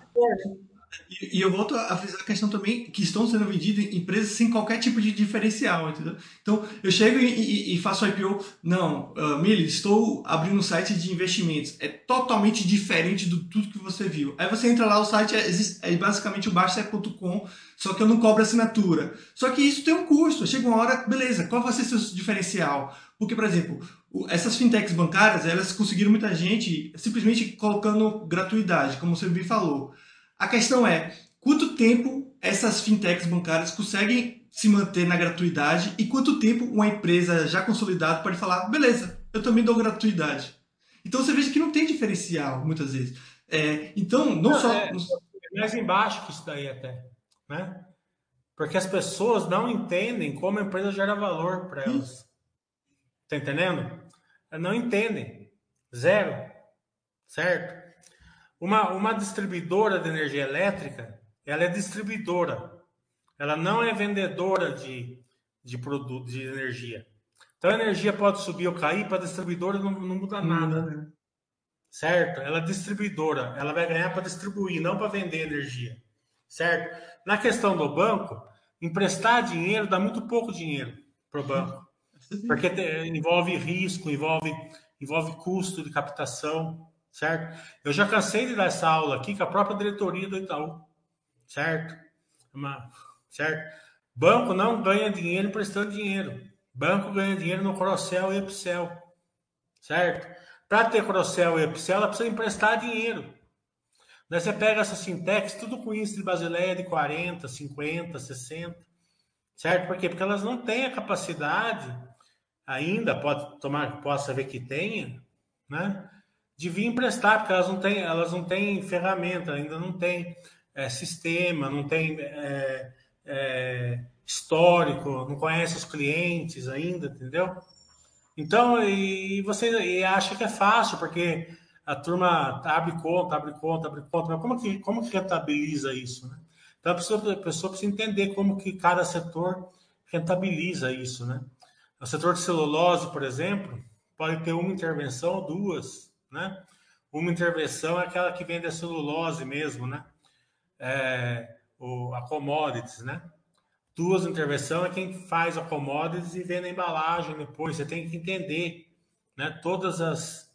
[1.10, 4.50] e, e, eu volto a frisar a questão também que estão sendo vendidas empresas sem
[4.50, 6.16] qualquer tipo de diferencial, entendeu?
[6.42, 10.94] Então, eu chego e, e, e faço IPO, não, uh, Mili, estou abrindo um site
[10.94, 11.76] de investimentos.
[11.80, 14.36] É totalmente diferente do tudo que você viu.
[14.38, 15.50] Aí você entra lá, o site é,
[15.82, 17.48] é basicamente o basta.com,
[17.78, 19.16] só que eu não cobro assinatura.
[19.34, 20.46] Só que isso tem um custo.
[20.46, 22.96] Chega uma hora, beleza, qual vai ser seu diferencial?
[23.24, 23.80] Porque, por exemplo,
[24.30, 29.94] essas fintechs bancárias, elas conseguiram muita gente simplesmente colocando gratuidade, como você me falou.
[30.38, 36.40] A questão é quanto tempo essas fintechs bancárias conseguem se manter na gratuidade e quanto
[36.40, 40.56] tempo uma empresa já consolidada pode falar, beleza, eu também dou gratuidade.
[41.06, 43.18] Então você veja que não tem diferencial muitas vezes.
[43.50, 44.72] É, então, não, não só.
[44.72, 44.92] É,
[45.56, 47.04] mais embaixo que isso daí até.
[47.50, 47.84] Né?
[48.56, 52.26] Porque as pessoas não entendem como a empresa gera valor para elas.
[53.34, 54.00] Tá entendendo?
[54.52, 55.50] Não entendem.
[55.96, 56.52] Zero.
[57.28, 57.82] Certo?
[58.60, 62.72] Uma, uma distribuidora de energia elétrica, ela é distribuidora.
[63.40, 65.20] Ela não é vendedora de,
[65.64, 67.08] de produto de energia.
[67.58, 70.86] Então a energia pode subir ou cair, para a distribuidora não, não muda nada.
[70.86, 71.08] Né?
[71.90, 72.40] Certo?
[72.40, 73.56] Ela é distribuidora.
[73.58, 75.98] Ela vai ganhar para distribuir, não para vender energia.
[76.48, 77.02] Certo?
[77.26, 78.40] Na questão do banco,
[78.80, 80.96] emprestar dinheiro dá muito pouco dinheiro
[81.32, 81.83] para o banco.
[82.48, 82.68] Porque
[83.06, 84.52] envolve risco, envolve,
[85.00, 87.56] envolve custo de captação certo?
[87.86, 90.82] Eu já cansei de dar essa aula aqui com a própria diretoria do Itaú,
[91.46, 91.96] certo?
[92.52, 92.90] Uma,
[93.30, 93.72] certo?
[94.16, 96.42] Banco não ganha dinheiro emprestando dinheiro.
[96.74, 98.92] Banco ganha dinheiro no Crossel e Epicel,
[99.80, 100.28] certo?
[100.68, 103.32] Para ter Crossel e Epicel, ela precisa emprestar dinheiro.
[104.28, 108.76] Daí você pega essa Sintex, tudo com índice de Basileia de 40, 50, 60,
[109.64, 109.88] certo?
[109.88, 110.10] Por quê?
[110.10, 111.90] Porque elas não têm a capacidade
[112.68, 115.24] ainda, pode tomar, possa ver que tenha,
[115.70, 116.10] né?
[116.58, 120.36] de vir emprestar, porque elas não têm, elas não têm ferramenta, ainda não tem
[120.76, 122.94] é, sistema, não tem é,
[123.26, 127.56] é, histórico, não conhece os clientes ainda, entendeu?
[128.36, 131.48] Então, e você e acha que é fácil, porque
[131.86, 136.28] a turma abre conta, abre conta, abre conta, mas como que, como que rentabiliza isso,
[136.28, 136.43] né?
[136.84, 139.72] Então, a pessoa, a pessoa precisa entender como que cada setor
[140.06, 141.40] rentabiliza isso, né?
[141.98, 143.82] O setor de celulose, por exemplo,
[144.18, 146.62] pode ter uma intervenção, duas, né?
[147.10, 150.04] Uma intervenção é aquela que vende a celulose mesmo, né?
[150.78, 153.22] É, o, a commodities, né?
[153.96, 157.78] Duas intervenções é quem faz a commodities e vende a embalagem depois.
[157.78, 158.94] Você tem que entender,
[159.38, 159.58] né?
[159.64, 160.54] Todas as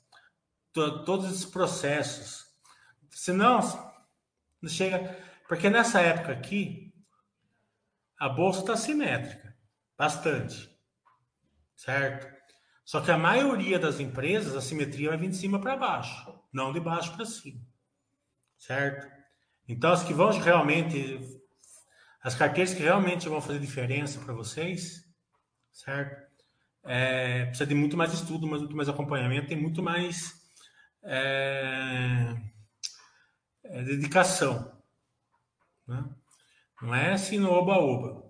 [0.74, 2.48] to, todos esses processos.
[3.08, 3.60] Senão,
[4.66, 5.26] chega.
[5.48, 6.92] Porque nessa época aqui,
[8.18, 9.56] a bolsa está simétrica,
[9.96, 10.68] bastante,
[11.74, 12.38] certo?
[12.84, 16.72] Só que a maioria das empresas, a simetria vai vir de cima para baixo, não
[16.72, 17.60] de baixo para cima.
[18.58, 19.06] Certo?
[19.68, 21.20] Então, as que vão realmente.
[22.22, 25.04] As carteiras que realmente vão fazer diferença para vocês,
[25.70, 26.26] certo?
[26.84, 30.32] É, precisa de muito mais estudo, muito mais acompanhamento, tem muito mais
[31.04, 32.34] é,
[33.64, 34.77] é, dedicação.
[35.88, 36.04] Né?
[36.82, 38.22] Não é assim no oba-oba.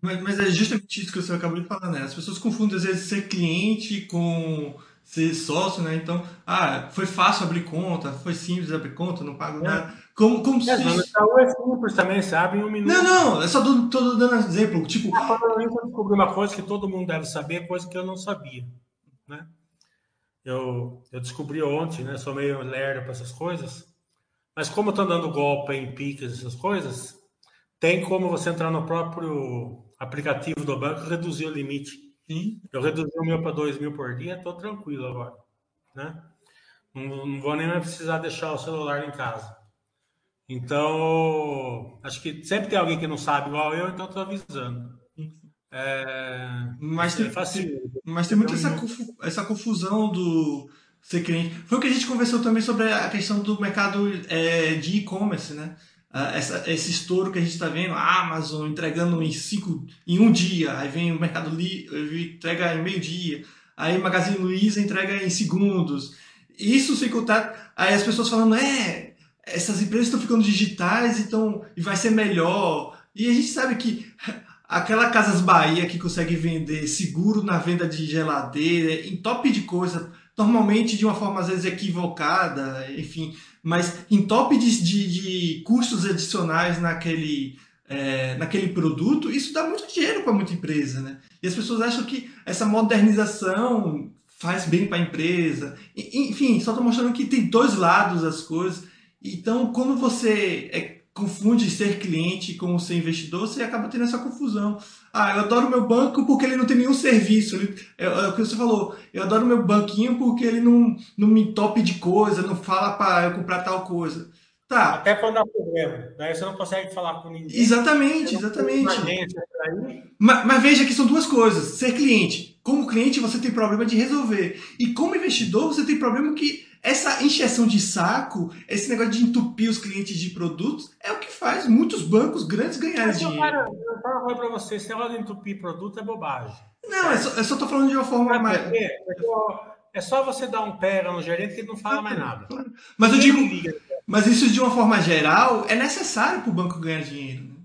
[0.00, 2.02] Mas, mas é justamente isso que você acabou de falar, né?
[2.02, 5.94] As pessoas confundem às vezes ser cliente com ser sócio, né?
[5.94, 9.62] Então, ah, foi fácil abrir conta, foi simples abrir conta, não pago é.
[9.62, 9.94] nada.
[10.14, 11.12] Como, como é, se...
[11.14, 12.58] Não, é simples também, sabe?
[12.58, 12.92] Em um minuto.
[12.92, 14.86] Não, não, é só tô dando exemplo.
[14.86, 15.14] Tipo...
[15.14, 18.66] Ah, eu descobri uma coisa que todo mundo deve saber, coisa que eu não sabia,
[19.28, 19.46] né?
[20.44, 22.16] Eu, eu descobri ontem, né?
[22.16, 23.95] Sou meio lerdo para essas coisas.
[24.56, 27.14] Mas como eu tô dando golpe em piques, essas coisas,
[27.78, 31.92] tem como você entrar no próprio aplicativo do banco reduziu o limite.
[32.26, 32.60] Sim.
[32.72, 35.34] Eu reduzi o meu para 2 mil por dia, estou tranquilo agora.
[35.94, 36.22] Né?
[36.94, 39.54] Não, não, vou nem mais precisar deixar o celular em casa.
[40.48, 44.96] Então, acho que sempre tem alguém que não sabe igual eu, então estou avisando.
[45.70, 46.48] É,
[46.80, 48.74] mas, tem, tem, mas tem muito essa,
[49.22, 50.70] essa confusão do
[51.06, 51.54] ser cliente.
[51.66, 55.54] Foi o que a gente conversou também sobre a questão do mercado é, de e-commerce,
[55.54, 55.76] né?
[56.12, 60.18] Ah, essa, esse estouro que a gente está vendo, a Amazon entregando em, cinco, em
[60.18, 63.44] um dia, aí vem o Mercado Livre entrega em meio dia,
[63.76, 66.16] aí Magazine Luiza entrega em segundos.
[66.58, 69.12] Isso sem contar, aí as pessoas falando, é,
[69.44, 72.98] essas empresas estão ficando digitais então, e vai ser melhor.
[73.14, 74.10] E a gente sabe que
[74.68, 80.12] aquela Casas Bahia que consegue vender seguro na venda de geladeira, em top de coisa,
[80.36, 86.04] normalmente de uma forma às vezes equivocada, enfim, mas em top de, de, de custos
[86.04, 91.18] adicionais naquele, é, naquele produto, isso dá muito dinheiro para muita empresa, né?
[91.42, 95.76] E as pessoas acham que essa modernização faz bem para a empresa.
[95.96, 98.84] Enfim, só estou mostrando que tem dois lados as coisas.
[99.22, 104.78] Então, quando você é confunde ser cliente com ser investidor, você acaba tendo essa confusão.
[105.10, 107.56] Ah, eu adoro meu banco porque ele não tem nenhum serviço.
[107.56, 108.94] Ele, é, é, o que você falou.
[109.14, 113.24] Eu adoro meu banquinho porque ele não, não me tope de coisa, não fala para
[113.24, 114.30] eu comprar tal coisa.
[114.68, 114.96] Tá.
[114.96, 116.08] Até quando dá problema.
[116.18, 117.56] Daí você não consegue falar com ninguém.
[117.56, 118.94] Exatamente, exatamente.
[120.18, 121.78] Mas, mas, veja que são duas coisas.
[121.78, 122.60] Ser cliente.
[122.62, 124.60] Como cliente, você tem problema de resolver.
[124.78, 129.68] E como investidor, você tem problema que essa encheção de saco, esse negócio de entupir
[129.68, 133.40] os clientes de produtos, é o que faz muitos bancos grandes ganharem dinheiro.
[133.40, 136.54] Cara, eu falo para você, esse negócio de entupir produto é bobagem.
[136.88, 138.60] Não, é só, eu só tô falando de uma forma mais.
[139.92, 142.46] É só você dar um pega no gerente que ele não fala mais nada.
[142.96, 143.40] Mas eu digo,
[144.06, 147.42] mas isso de uma forma geral é necessário para o banco ganhar dinheiro.
[147.42, 147.55] Né?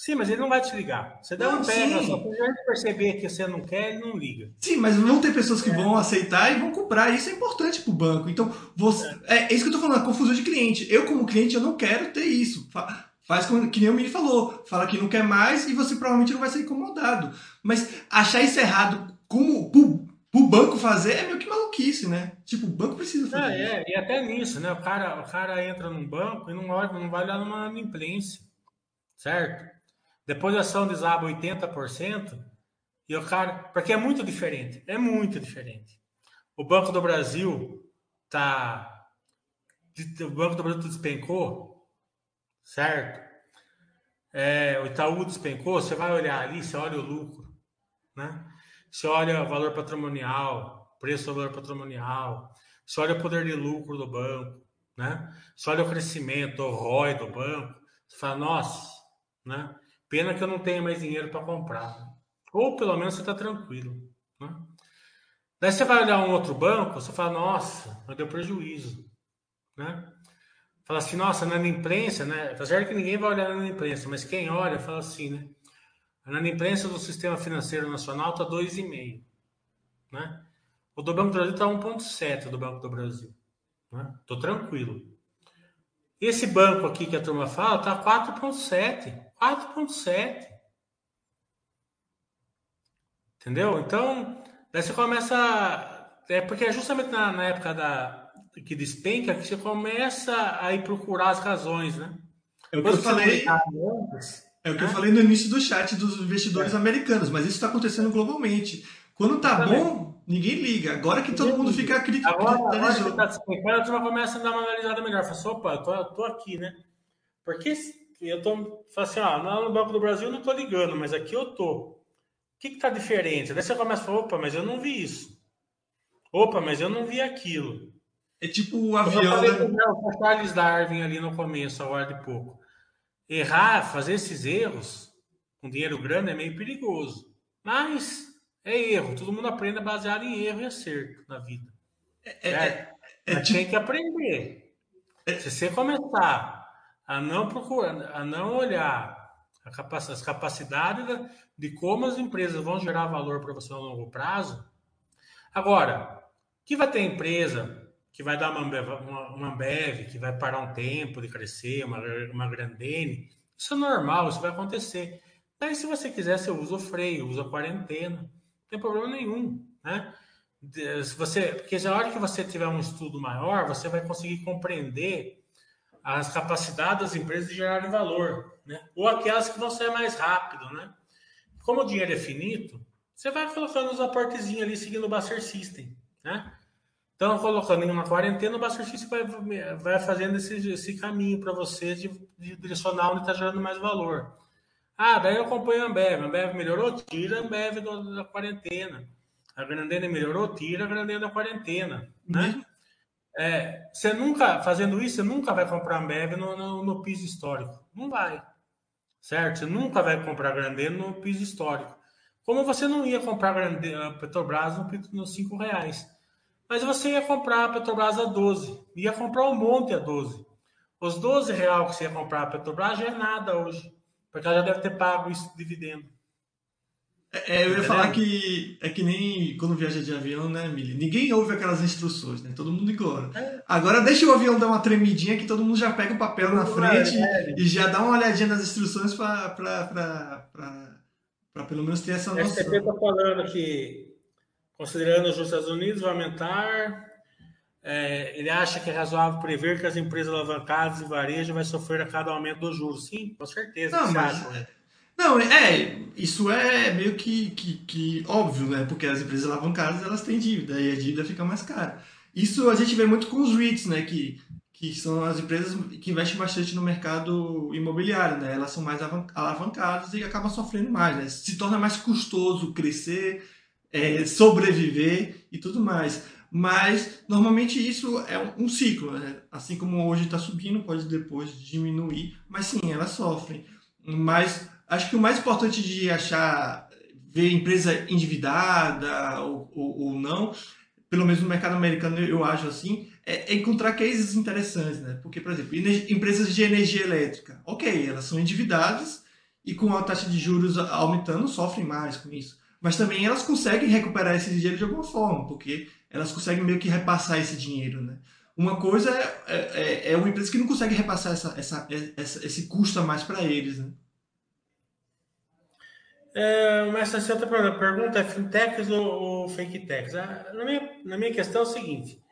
[0.00, 1.20] Sim, mas ele não vai te ligar.
[1.22, 1.72] Você dá Não, um só
[2.16, 4.50] pra ele perceber que você não quer, ele não liga.
[4.58, 7.10] Sim, mas vão ter pessoas que vão aceitar e vão comprar.
[7.14, 8.30] Isso é importante pro banco.
[8.30, 10.90] Então, você, é, é isso que eu tô falando, a confusão de cliente.
[10.90, 12.66] Eu, como cliente, eu não quero ter isso.
[12.72, 14.64] Fa- Faz como, que nem o Mini falou.
[14.66, 17.36] Fala que não quer mais e você provavelmente não vai ser incomodado.
[17.62, 22.32] Mas achar isso errado como pro, pro banco fazer é meio que maluquice, né?
[22.46, 23.74] Tipo, o banco precisa fazer isso.
[23.74, 24.72] é, e até nisso, né?
[24.72, 28.40] O cara, o cara entra num banco e não, olha, não vai olhar numa inadimplência,
[29.16, 29.79] certo?
[30.30, 32.40] Depois a ação desaba 80%,
[33.08, 33.64] e o cara.
[33.72, 34.84] Porque é muito diferente.
[34.86, 36.00] É muito diferente.
[36.56, 37.82] O Banco do Brasil
[38.28, 38.88] tá.
[40.20, 41.84] O Banco do Brasil despencou,
[42.62, 43.28] certo?
[44.32, 47.52] É, o Itaú despencou, você vai olhar ali, você olha o lucro,
[48.14, 48.46] né?
[48.88, 52.54] Você olha o valor patrimonial, preço do valor patrimonial,
[52.86, 54.64] você olha o poder de lucro do banco,
[54.96, 55.28] né?
[55.56, 57.74] Você olha o crescimento, o ROI do banco,
[58.06, 58.88] você fala, nossa,
[59.44, 59.74] né?
[60.10, 61.96] Pena que eu não tenho mais dinheiro para comprar.
[62.52, 63.96] Ou pelo menos você está tranquilo,
[64.40, 64.54] né?
[65.60, 69.08] Daí você vai olhar um outro banco, você fala, nossa, mas deu prejuízo,
[69.76, 70.12] né?
[70.84, 72.54] Fala assim, nossa, na imprensa, né?
[72.54, 75.48] Tá certo que ninguém vai olhar na imprensa, mas quem olha fala assim, né?
[76.26, 79.22] Na imprensa do Sistema Financeiro Nacional está 2,5,
[80.10, 80.44] né?
[80.96, 83.32] O do Banco do Brasil está 1,7 do Banco do Brasil,
[83.92, 84.12] né?
[84.40, 85.00] Tranquilo.
[86.20, 90.46] Esse banco aqui que a turma fala tá 4,7, 4,7.
[93.40, 93.80] Entendeu?
[93.80, 95.96] Então, daí você começa.
[96.28, 98.30] É porque é justamente na, na época da,
[98.64, 102.14] que despenca que você começa a ir procurar as razões, né?
[102.70, 103.44] É o que eu Quando falei.
[104.62, 104.92] É o que eu né?
[104.92, 106.76] falei no início do chat dos investidores É.
[106.76, 108.86] americanos, mas isso está acontecendo globalmente.
[109.14, 109.84] Quando tá Exatamente.
[109.84, 110.92] bom, ninguém liga.
[110.92, 111.82] Agora que todo mundo liga.
[111.94, 115.22] fica cri- Agora, agora que está despencando, a turma começa a dar uma analisada melhor.
[115.22, 116.74] Fala assim, opa, eu tô, tô aqui, né?
[117.44, 117.74] Porque
[118.28, 118.84] eu tô.
[118.96, 121.72] Assim, ó, lá no Banco do Brasil eu não tô ligando, mas aqui eu tô.
[121.90, 122.00] O
[122.58, 123.52] que que tá diferente?
[123.54, 125.40] Daí você começa a falar, opa, mas eu não vi isso.
[126.32, 127.92] Opa, mas eu não vi aquilo.
[128.40, 129.82] É tipo o Eu avião, falei né?
[129.84, 132.58] com o Charles Darwin ali no começo, agora de pouco.
[133.28, 135.10] Errar, fazer esses erros
[135.60, 137.32] com dinheiro grande é meio perigoso.
[137.62, 138.28] Mas
[138.64, 139.14] é erro.
[139.16, 141.72] Todo mundo aprende baseado em erro e acerto na vida.
[142.24, 142.94] É, certo?
[143.26, 144.74] é Mas tipo- tem que aprender.
[145.38, 146.59] Se você começar
[147.10, 149.18] a não procurar, a não olhar
[149.72, 154.08] capac- as capacidades da- de como as empresas vão gerar valor para você a longo
[154.08, 154.64] prazo.
[155.52, 156.22] Agora,
[156.64, 157.78] que vai ter empresa
[158.12, 161.98] que vai dar uma uma, uma Ambev, que vai parar um tempo de crescer, uma,
[162.32, 165.20] uma Grandene, isso é normal, isso vai acontecer.
[165.58, 168.30] Daí, se você quiser, você usa o freio, usa a quarentena, não
[168.68, 170.14] tem problema nenhum, né?
[171.04, 175.39] Se você, porque na hora que você tiver um estudo maior, você vai conseguir compreender
[176.02, 178.80] as capacidades das empresas de gerarem valor, né?
[178.94, 180.92] Ou aquelas que vão ser mais rápido, né?
[181.64, 182.80] Como o dinheiro é finito,
[183.14, 186.52] você vai colocando os aportezinhos ali seguindo o Buster System, né?
[187.16, 191.52] Então, colocando em uma quarentena, o Buster System vai, vai fazendo esse, esse caminho para
[191.52, 192.08] você de,
[192.38, 194.34] de direcionar onde está gerando mais valor.
[194.96, 196.22] Ah, daí eu acompanho a Ambev.
[196.22, 196.92] A Ambev melhorou?
[196.92, 199.06] Tira a Ambev do- da quarentena.
[199.54, 200.54] A Grandena melhorou?
[200.54, 202.08] Tira a Grandena da quarentena.
[202.26, 202.62] Né?
[203.38, 207.84] É, você nunca, fazendo isso, você nunca vai comprar Ambev no, no, no piso histórico.
[207.94, 208.42] Não vai.
[209.20, 209.60] Certo?
[209.60, 211.96] Você nunca vai comprar Grandena no piso histórico.
[212.44, 216.06] Como você não ia comprar Grandena, Petrobras no, pi- nos 5 reais.
[216.68, 218.84] Mas você ia comprar a Petrobras a 12.
[218.96, 220.46] Ia comprar um monte a 12.
[221.00, 223.94] Os 12 reais que você ia comprar a Petrobras já é nada hoje.
[224.32, 226.08] Porque ela já deve ter pago isso de dividendo.
[227.32, 230.94] É, eu ia falar que é que nem quando viaja de avião, né, Mili?
[230.94, 232.52] Ninguém ouve aquelas instruções, né?
[232.56, 233.30] Todo mundo ignora.
[233.68, 236.66] Agora deixa o avião dar uma tremidinha que todo mundo já pega o papel na
[236.66, 237.12] frente
[237.56, 239.50] e já dá uma olhadinha nas instruções para
[241.68, 242.50] pelo menos ter essa O noção.
[242.64, 244.08] STP está falando que,
[244.76, 247.06] considerando os Estados Unidos, vai aumentar.
[247.82, 252.00] é, ele acha que é razoável prever que as empresas alavancadas e varejo vai sofrer
[252.02, 253.06] a cada aumento dos juros.
[253.06, 253.96] Sim, com certeza.
[253.96, 254.68] Não, O mas- acha?
[255.20, 258.86] Não, é, isso é meio que, que, que óbvio, né?
[258.86, 262.02] Porque as empresas alavancadas elas têm dívida e a dívida fica mais cara.
[262.34, 264.00] Isso a gente vê muito com os REITs, né?
[264.00, 264.40] Que,
[264.72, 268.54] que são as empresas que investem bastante no mercado imobiliário, né?
[268.54, 271.28] Elas são mais avan- alavancadas e acabam sofrendo mais, né?
[271.28, 273.46] Se torna mais custoso crescer,
[273.92, 276.22] é, sobreviver e tudo mais.
[276.50, 279.36] Mas normalmente isso é um ciclo, né?
[279.52, 283.66] Assim como hoje está subindo, pode depois diminuir, mas sim, elas sofrem.
[284.02, 286.88] Mas acho que o mais importante de achar,
[287.32, 290.52] ver empresa endividada ou, ou, ou não,
[291.08, 295.18] pelo menos no mercado americano eu acho assim, é, é encontrar cases interessantes, né?
[295.22, 299.22] Porque, por exemplo, empresas de energia elétrica, ok, elas são endividadas
[299.64, 302.58] e com a taxa de juros aumentando, sofrem mais com isso.
[302.80, 306.88] Mas também elas conseguem recuperar esse dinheiro de alguma forma, porque elas conseguem meio que
[306.88, 308.18] repassar esse dinheiro, né?
[308.56, 309.10] Uma coisa
[309.46, 311.86] é, é, é uma empresa que não consegue repassar essa, essa,
[312.16, 313.90] essa esse custo a mais para eles, né?
[316.34, 320.14] É, mas essa outra pergunta é fintechs ou, ou fake techs?
[320.14, 322.22] Ah, na, minha, na minha questão é o seguinte: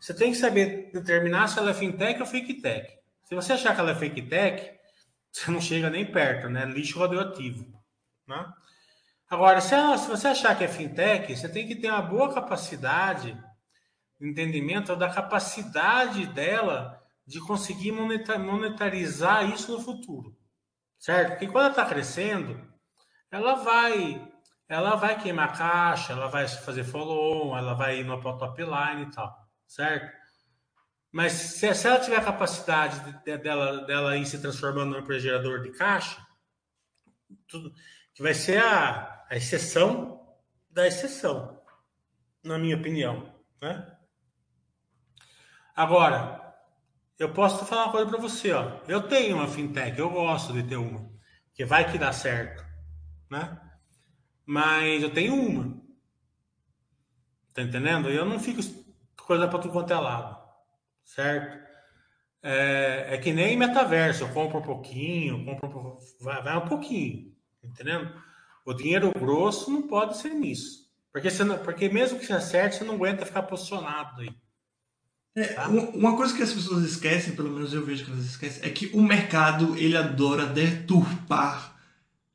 [0.00, 2.90] você tem que saber determinar se ela é fintech ou fake tech.
[3.24, 4.70] Se você achar que ela é fake tech,
[5.30, 6.64] você não chega nem perto, né?
[6.64, 7.66] Lixo radioativo.
[8.26, 8.46] Né?
[9.28, 12.32] Agora, se, ela, se você achar que é fintech, você tem que ter uma boa
[12.32, 13.36] capacidade,
[14.20, 20.36] entendimento da capacidade dela de conseguir monetarizar isso no futuro.
[20.98, 21.30] Certo?
[21.30, 22.73] Porque quando ela está crescendo,
[23.34, 24.32] ela vai
[24.68, 29.10] ela vai queimar caixa, ela vai fazer follow-on, ela vai ir no top line e
[29.10, 30.10] tal, certo?
[31.12, 35.62] Mas se, se ela tiver a capacidade de, dela, dela ir se transformando no gerador
[35.62, 36.24] de caixa,
[37.46, 37.74] tudo,
[38.14, 40.24] que vai ser a, a exceção
[40.70, 41.60] da exceção,
[42.42, 43.96] na minha opinião, né?
[45.76, 46.54] Agora,
[47.18, 48.80] eu posso falar uma coisa para você, ó.
[48.88, 51.10] Eu tenho uma fintech, eu gosto de ter uma,
[51.52, 52.63] que vai que dá certo
[53.30, 53.60] né?
[54.46, 55.82] Mas eu tenho uma.
[57.52, 58.10] Tá entendendo?
[58.10, 58.60] Eu não fico
[59.16, 60.42] coisa para tudo quanto é lado.
[61.04, 61.64] Certo?
[62.42, 64.24] É, é, que nem metaverso.
[64.24, 67.34] Eu compro um pouquinho, compro vai, vai um pouquinho.
[67.62, 68.12] Tá entendendo?
[68.66, 70.84] O dinheiro grosso não pode ser nisso.
[71.12, 74.30] Porque, você não, porque mesmo que você acerte, você não aguenta ficar posicionado aí.
[75.36, 75.68] É, tá?
[75.68, 78.86] uma coisa que as pessoas esquecem, pelo menos eu vejo que elas esquecem, é que
[78.94, 81.73] o mercado ele adora deturpar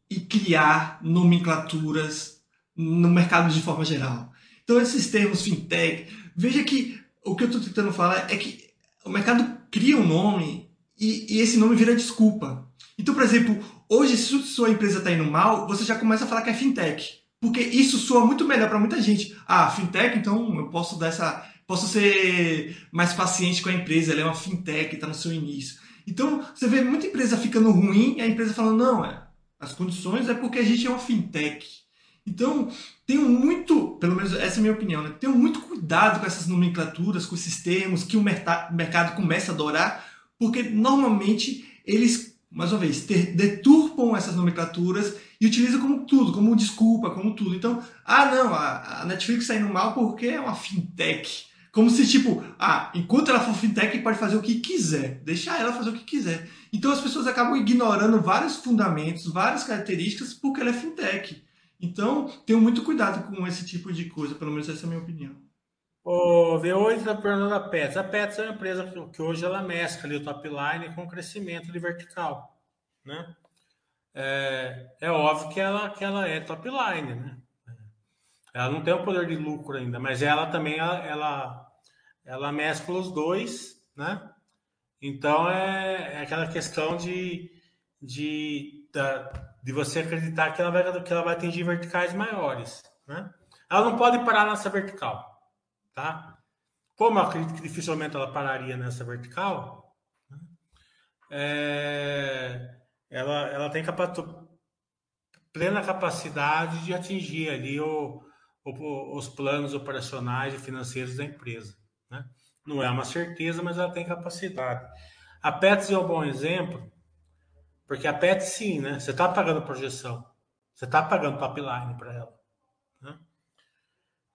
[0.09, 2.41] e criar nomenclaturas
[2.75, 4.31] no mercado de forma geral.
[4.63, 8.69] Então, esses termos fintech, veja que o que eu estou tentando falar é que
[9.05, 12.67] o mercado cria um nome e, e esse nome vira desculpa.
[12.97, 16.41] Então, por exemplo, hoje, se sua empresa está indo mal, você já começa a falar
[16.41, 17.19] que é fintech.
[17.39, 19.35] Porque isso soa muito melhor para muita gente.
[19.47, 21.45] Ah, fintech, então eu posso dar essa.
[21.65, 25.79] Posso ser mais paciente com a empresa, ela é uma fintech, está no seu início.
[26.07, 29.21] Então, você vê muita empresa ficando ruim e a empresa falando, não, é,
[29.59, 31.67] as condições é porque a gente é uma fintech.
[32.25, 32.69] Então,
[33.05, 35.15] tenho muito, pelo menos essa é a minha opinião, né?
[35.19, 40.05] tenho muito cuidado com essas nomenclaturas, com esses termos que o mercado começa a adorar,
[40.37, 47.09] porque normalmente eles, mais uma vez, deturpam essas nomenclaturas e utilizam como tudo, como desculpa,
[47.09, 47.55] como tudo.
[47.55, 51.48] Então, ah não, a, Netflix está indo mal porque é uma fintech.
[51.79, 55.21] Como se, tipo, ah, enquanto ela for fintech, pode fazer o que quiser.
[55.23, 56.45] Deixar ela fazer o que quiser.
[56.73, 61.41] Então as pessoas acabam ignorando vários fundamentos, várias características, porque ela é fintech.
[61.79, 65.01] Então, tenho muito cuidado com esse tipo de coisa, pelo menos essa é a minha
[65.01, 65.33] opinião.
[66.03, 67.95] O V8 está perguntando a Pets.
[67.95, 71.03] A Pets é uma empresa que, que hoje ela mescla ali o top line com
[71.03, 72.59] o crescimento de vertical.
[73.05, 73.35] Né?
[74.13, 77.37] É, é óbvio que ela, que ela é top line, né?
[78.53, 81.68] Ela não tem o poder de lucro ainda, mas ela também ela, ela,
[82.29, 84.21] ela mescla os dois, né?
[85.01, 87.49] Então é, é aquela questão de,
[87.99, 88.87] de,
[89.63, 93.33] de você acreditar que ela, vai, que ela vai atingir verticais maiores, né?
[93.67, 95.25] Ela não pode parar nessa vertical,
[95.91, 96.37] tá?
[96.95, 99.95] Como eu acredito que dificilmente ela pararia nessa vertical,
[100.29, 100.37] né?
[101.31, 102.75] é,
[103.09, 103.83] ela, ela tem
[105.51, 108.23] plena capacidade de atingir ali o,
[108.63, 111.78] os planos operacionais e financeiros da empresa.
[112.09, 112.25] Né?
[112.65, 114.87] Não é uma certeza, mas ela tem capacidade.
[115.41, 116.91] A Pets é um bom exemplo,
[117.87, 118.99] porque a Pets, sim, né?
[118.99, 120.25] Você está pagando projeção,
[120.73, 122.39] você está pagando top line para ela.
[123.01, 123.17] Né?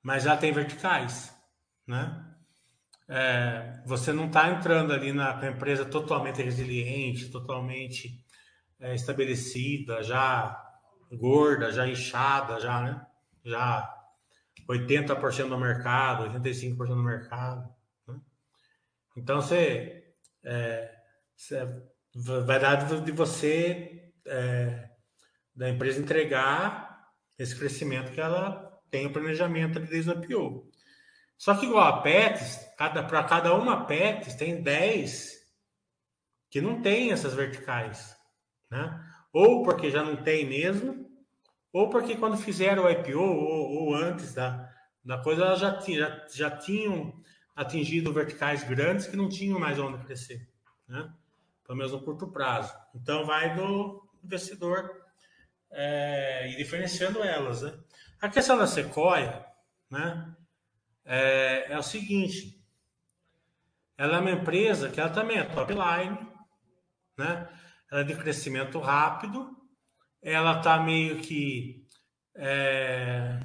[0.02, 1.34] Mas ela tem verticais.
[1.86, 2.34] Né?
[3.06, 8.24] É, você não está entrando ali na, na, empresa totalmente resiliente, totalmente
[8.80, 10.60] é, estabelecida, já
[11.12, 13.06] gorda, já inchada, já, né?
[13.44, 13.93] já
[14.68, 17.74] 80% do mercado, 85% do mercado.
[18.06, 18.20] Né?
[19.16, 20.94] Então você, é,
[21.36, 21.66] você,
[22.14, 24.90] vai dar de você, é,
[25.54, 30.70] da empresa entregar esse crescimento que ela tem o planejamento desde o IPO.
[31.36, 35.34] Só que igual a Pets, cada, para cada uma Pets tem 10
[36.50, 38.16] que não tem essas verticais.
[38.70, 39.04] Né?
[39.32, 41.03] Ou porque já não tem mesmo,
[41.74, 44.72] ou porque quando fizeram o IPO, ou, ou antes da,
[45.04, 47.20] da coisa, elas já, já, já tinham
[47.56, 50.48] atingido verticais grandes que não tinham mais onde crescer,
[50.86, 51.12] né?
[51.66, 52.72] pelo menos no curto prazo.
[52.94, 54.88] Então, vai do investidor
[55.68, 57.62] é, e diferenciando elas.
[57.62, 57.76] Né?
[58.20, 59.44] A questão da Sequoia
[59.90, 60.32] né,
[61.04, 62.64] é, é o seguinte:
[63.98, 66.18] ela é uma empresa que ela também é top line,
[67.18, 67.48] né?
[67.90, 69.63] ela é de crescimento rápido,
[70.24, 71.86] ela está meio que
[72.34, 73.38] é,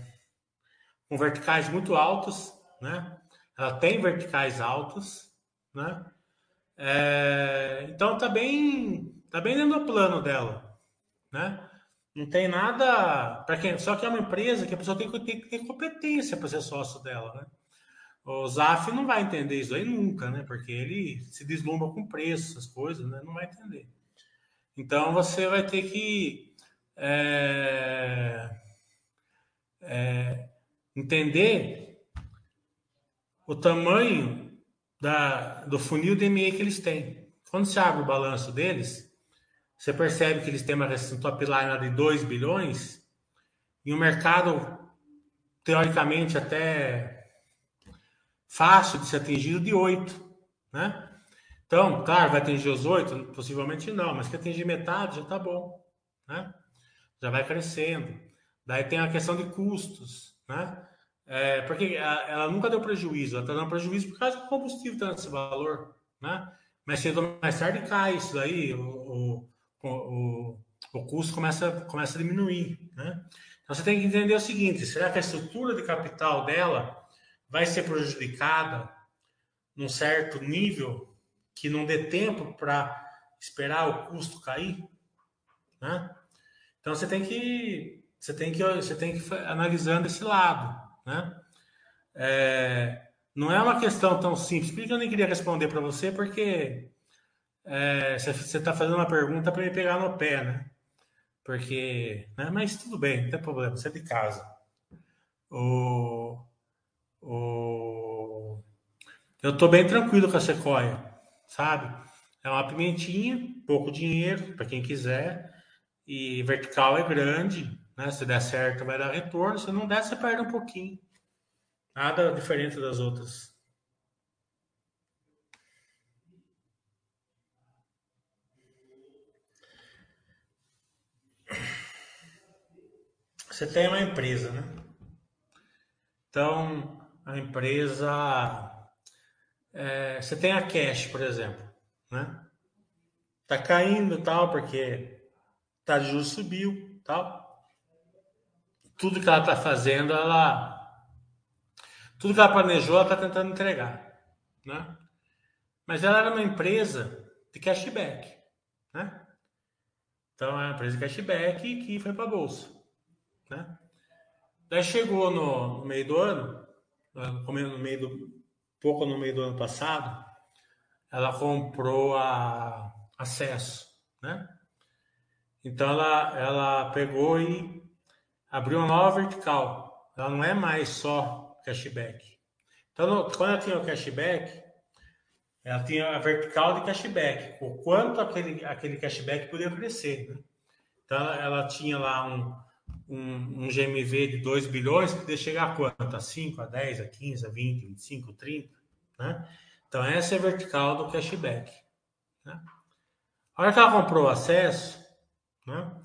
[1.09, 3.19] com verticais muito altos, né?
[3.57, 5.30] Ela tem verticais altos,
[5.75, 6.05] né?
[6.77, 10.80] É, então tá bem, tá bem dentro do plano dela,
[11.32, 11.69] né?
[12.15, 15.19] Não tem nada para quem, só que é uma empresa que a pessoa tem que
[15.19, 17.45] ter, ter competência para ser sócio dela, né?
[18.25, 20.43] O Zaf não vai entender isso aí nunca, né?
[20.43, 23.21] Porque ele se deslumbra com preço, essas coisas, né?
[23.25, 23.89] Não vai entender.
[24.77, 26.48] Então você vai ter que
[26.99, 28.49] é,
[29.81, 30.49] é,
[30.95, 31.97] entender
[33.47, 34.51] o tamanho
[35.01, 37.27] da, do funil DME que eles têm.
[37.49, 39.09] Quando você abre o balanço deles,
[39.77, 43.01] você percebe que eles têm uma um top line de 2 bilhões
[43.85, 44.77] e um mercado
[45.63, 47.31] teoricamente até
[48.47, 50.13] fácil de ser atingido de 8,
[50.73, 51.05] né?
[51.65, 53.31] Então, claro, vai atingir os 8?
[53.33, 55.79] Possivelmente não, mas que atingir metade já está bom,
[56.27, 56.53] né?
[57.22, 58.20] Já vai crescendo.
[58.65, 60.86] Daí tem a questão de custos, né?
[61.26, 65.11] É, porque ela nunca deu prejuízo, ela está dando prejuízo por causa do combustível está
[65.11, 66.51] nesse valor, né?
[66.84, 69.49] Mas cedo ou mais tarde cai isso daí, o, o,
[69.84, 70.59] o,
[70.91, 73.24] o custo começa, começa a diminuir, né?
[73.63, 76.99] Então você tem que entender o seguinte: será que a estrutura de capital dela
[77.47, 78.91] vai ser prejudicada
[79.76, 81.15] num certo nível
[81.53, 83.07] que não dê tempo para
[83.39, 84.84] esperar o custo cair,
[85.80, 86.09] né?
[86.80, 90.77] Então você tem que você tem que você tem que analisando esse lado.
[91.05, 91.36] Né?
[92.15, 93.01] É,
[93.36, 94.71] não é uma questão tão simples.
[94.71, 96.11] Por que eu nem queria responder para você?
[96.11, 96.91] Porque
[97.65, 100.65] é, você está fazendo uma pergunta para me pegar no pé, né?
[101.43, 102.49] Porque, né?
[102.51, 104.45] mas tudo bem, não tem problema, você é de casa.
[105.49, 106.38] O,
[107.21, 108.61] o,
[109.41, 111.03] eu estou bem tranquilo com a Sequoia,
[111.47, 111.91] sabe?
[112.43, 115.59] É uma pimentinha, pouco dinheiro para quem quiser,
[116.10, 118.10] e vertical é grande, né?
[118.10, 119.60] Se der certo, vai dar retorno.
[119.60, 120.99] Se não der, você perde um pouquinho.
[121.95, 123.55] Nada diferente das outras.
[133.51, 134.64] Você tem uma empresa, né?
[136.30, 138.76] Então, a empresa.
[139.72, 141.64] É, você tem a cash, por exemplo,
[142.10, 142.49] né?
[143.45, 145.18] Tá caindo tal, porque
[145.93, 147.49] tá de juros subiu tal
[148.99, 150.75] tudo que ela está fazendo, ela.
[152.19, 154.19] Tudo que ela planejou, ela está tentando entregar.
[154.65, 154.97] Né?
[155.87, 158.37] Mas ela era uma empresa de cashback.
[158.93, 159.25] Né?
[160.35, 162.67] Então, é uma empresa de cashback que foi para a Bolsa.
[163.49, 163.77] Né?
[164.67, 166.67] Daí chegou no, no meio do ano,
[167.15, 168.43] no meio do,
[168.81, 170.25] pouco no meio do ano passado,
[171.09, 173.87] ela comprou a acesso,
[174.21, 174.47] né?
[175.64, 177.84] Então ela, ela pegou e
[178.51, 180.12] abriu uma nova vertical.
[180.18, 182.39] Ela não é mais só cashback.
[182.93, 184.62] Então, quando ela tinha o cashback,
[185.64, 190.30] ela tinha a vertical de cashback, o quanto aquele, aquele cashback podia crescer.
[190.30, 190.38] Né?
[191.05, 192.55] Então, ela, ela, tinha lá um,
[193.07, 196.16] um, um, GMV de 2 bilhões, podia chegar a quanto?
[196.16, 198.70] A 5, a 10, a 15, a 20, 25, 30.
[199.20, 199.49] Né?
[199.88, 201.72] Então, essa é a vertical do cashback.
[202.43, 202.60] Né?
[203.55, 204.99] A hora que ela comprou o acesso,
[205.70, 206.01] né?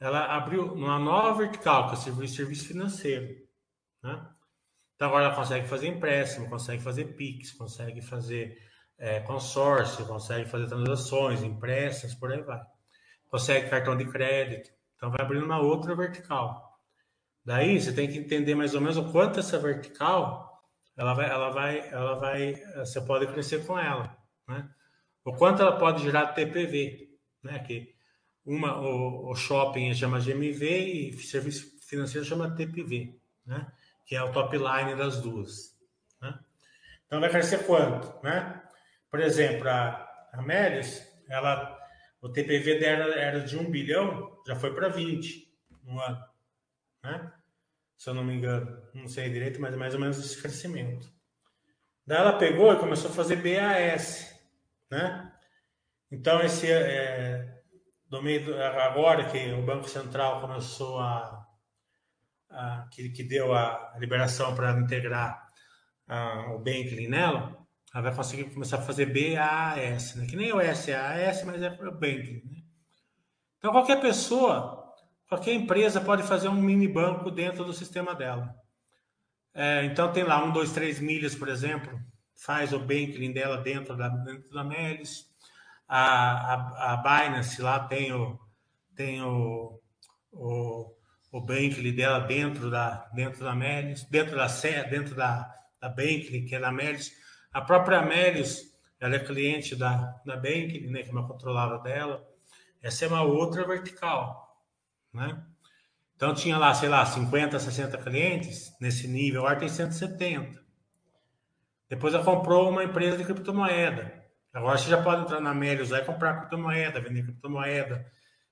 [0.00, 3.34] ela abriu uma nova vertical, que é o serviço, financeiro.
[4.02, 4.28] Né?
[4.94, 8.56] Então agora ela consegue fazer empréstimo, consegue fazer PIX, consegue fazer
[8.98, 12.60] é, consórcio, consegue fazer transações, empréstimos, por aí vai.
[13.28, 14.70] Consegue cartão de crédito.
[14.96, 16.78] Então vai abrindo uma outra vertical.
[17.44, 20.62] Daí você tem que entender mais ou menos o quanto essa vertical
[20.96, 24.16] ela vai, ela vai, ela vai, você pode crescer com ela,
[24.48, 24.70] né?
[25.24, 27.08] O quanto ela pode gerar TPV,
[27.42, 27.58] né?
[27.58, 27.93] Que
[28.44, 33.66] uma, o, o shopping chama GMV e serviço financeiro chama TPV, né?
[34.04, 35.78] Que é o top line das duas.
[36.20, 36.38] Né?
[37.06, 38.62] Então vai crescer quanto, né?
[39.10, 40.44] Por exemplo, a, a
[41.28, 41.78] ela,
[42.20, 45.50] o TPV dela era de 1 bilhão, já foi para 20
[45.84, 46.24] no ano,
[47.02, 47.32] né?
[47.96, 51.10] Se eu não me engano, não sei direito, mas é mais ou menos esse crescimento.
[52.06, 54.38] Daí ela pegou e começou a fazer BAS,
[54.90, 55.32] né?
[56.10, 57.53] Então esse é,
[58.14, 61.44] no meio agora que o Banco Central começou a,
[62.48, 65.50] a que, que, deu a liberação para integrar
[66.06, 67.58] a, o Banking nela,
[67.92, 70.26] ela vai conseguir começar a fazer BAS, né?
[70.26, 72.42] que nem o SAS, mas é o Banking.
[72.44, 72.62] Né?
[73.58, 74.94] Então qualquer pessoa,
[75.28, 78.54] qualquer empresa pode fazer um mini banco dentro do sistema dela.
[79.52, 81.98] É, então tem lá um, dois, três milhas, por exemplo,
[82.36, 85.33] faz o banking dela dentro da, dentro da Melis
[85.88, 88.38] a, a, a Binance lá tem o,
[88.94, 89.80] tem o,
[90.32, 90.94] o,
[91.32, 96.44] o Bankly dela dentro da, dentro da Melius, dentro da Sé, dentro da, da Bankly,
[96.46, 97.12] que é da Melius.
[97.52, 98.62] A própria Melius,
[98.98, 102.26] ela é cliente da, da Bankly, né, que é uma controlada dela.
[102.82, 104.62] Essa é uma outra vertical,
[105.12, 105.42] né?
[106.16, 110.62] Então tinha lá, sei lá, 50, 60 clientes nesse nível, agora tem 170.
[111.88, 114.23] Depois ela comprou uma empresa de criptomoeda.
[114.54, 118.06] Agora você já pode entrar na Melius e comprar criptomoeda, vender criptomoeda,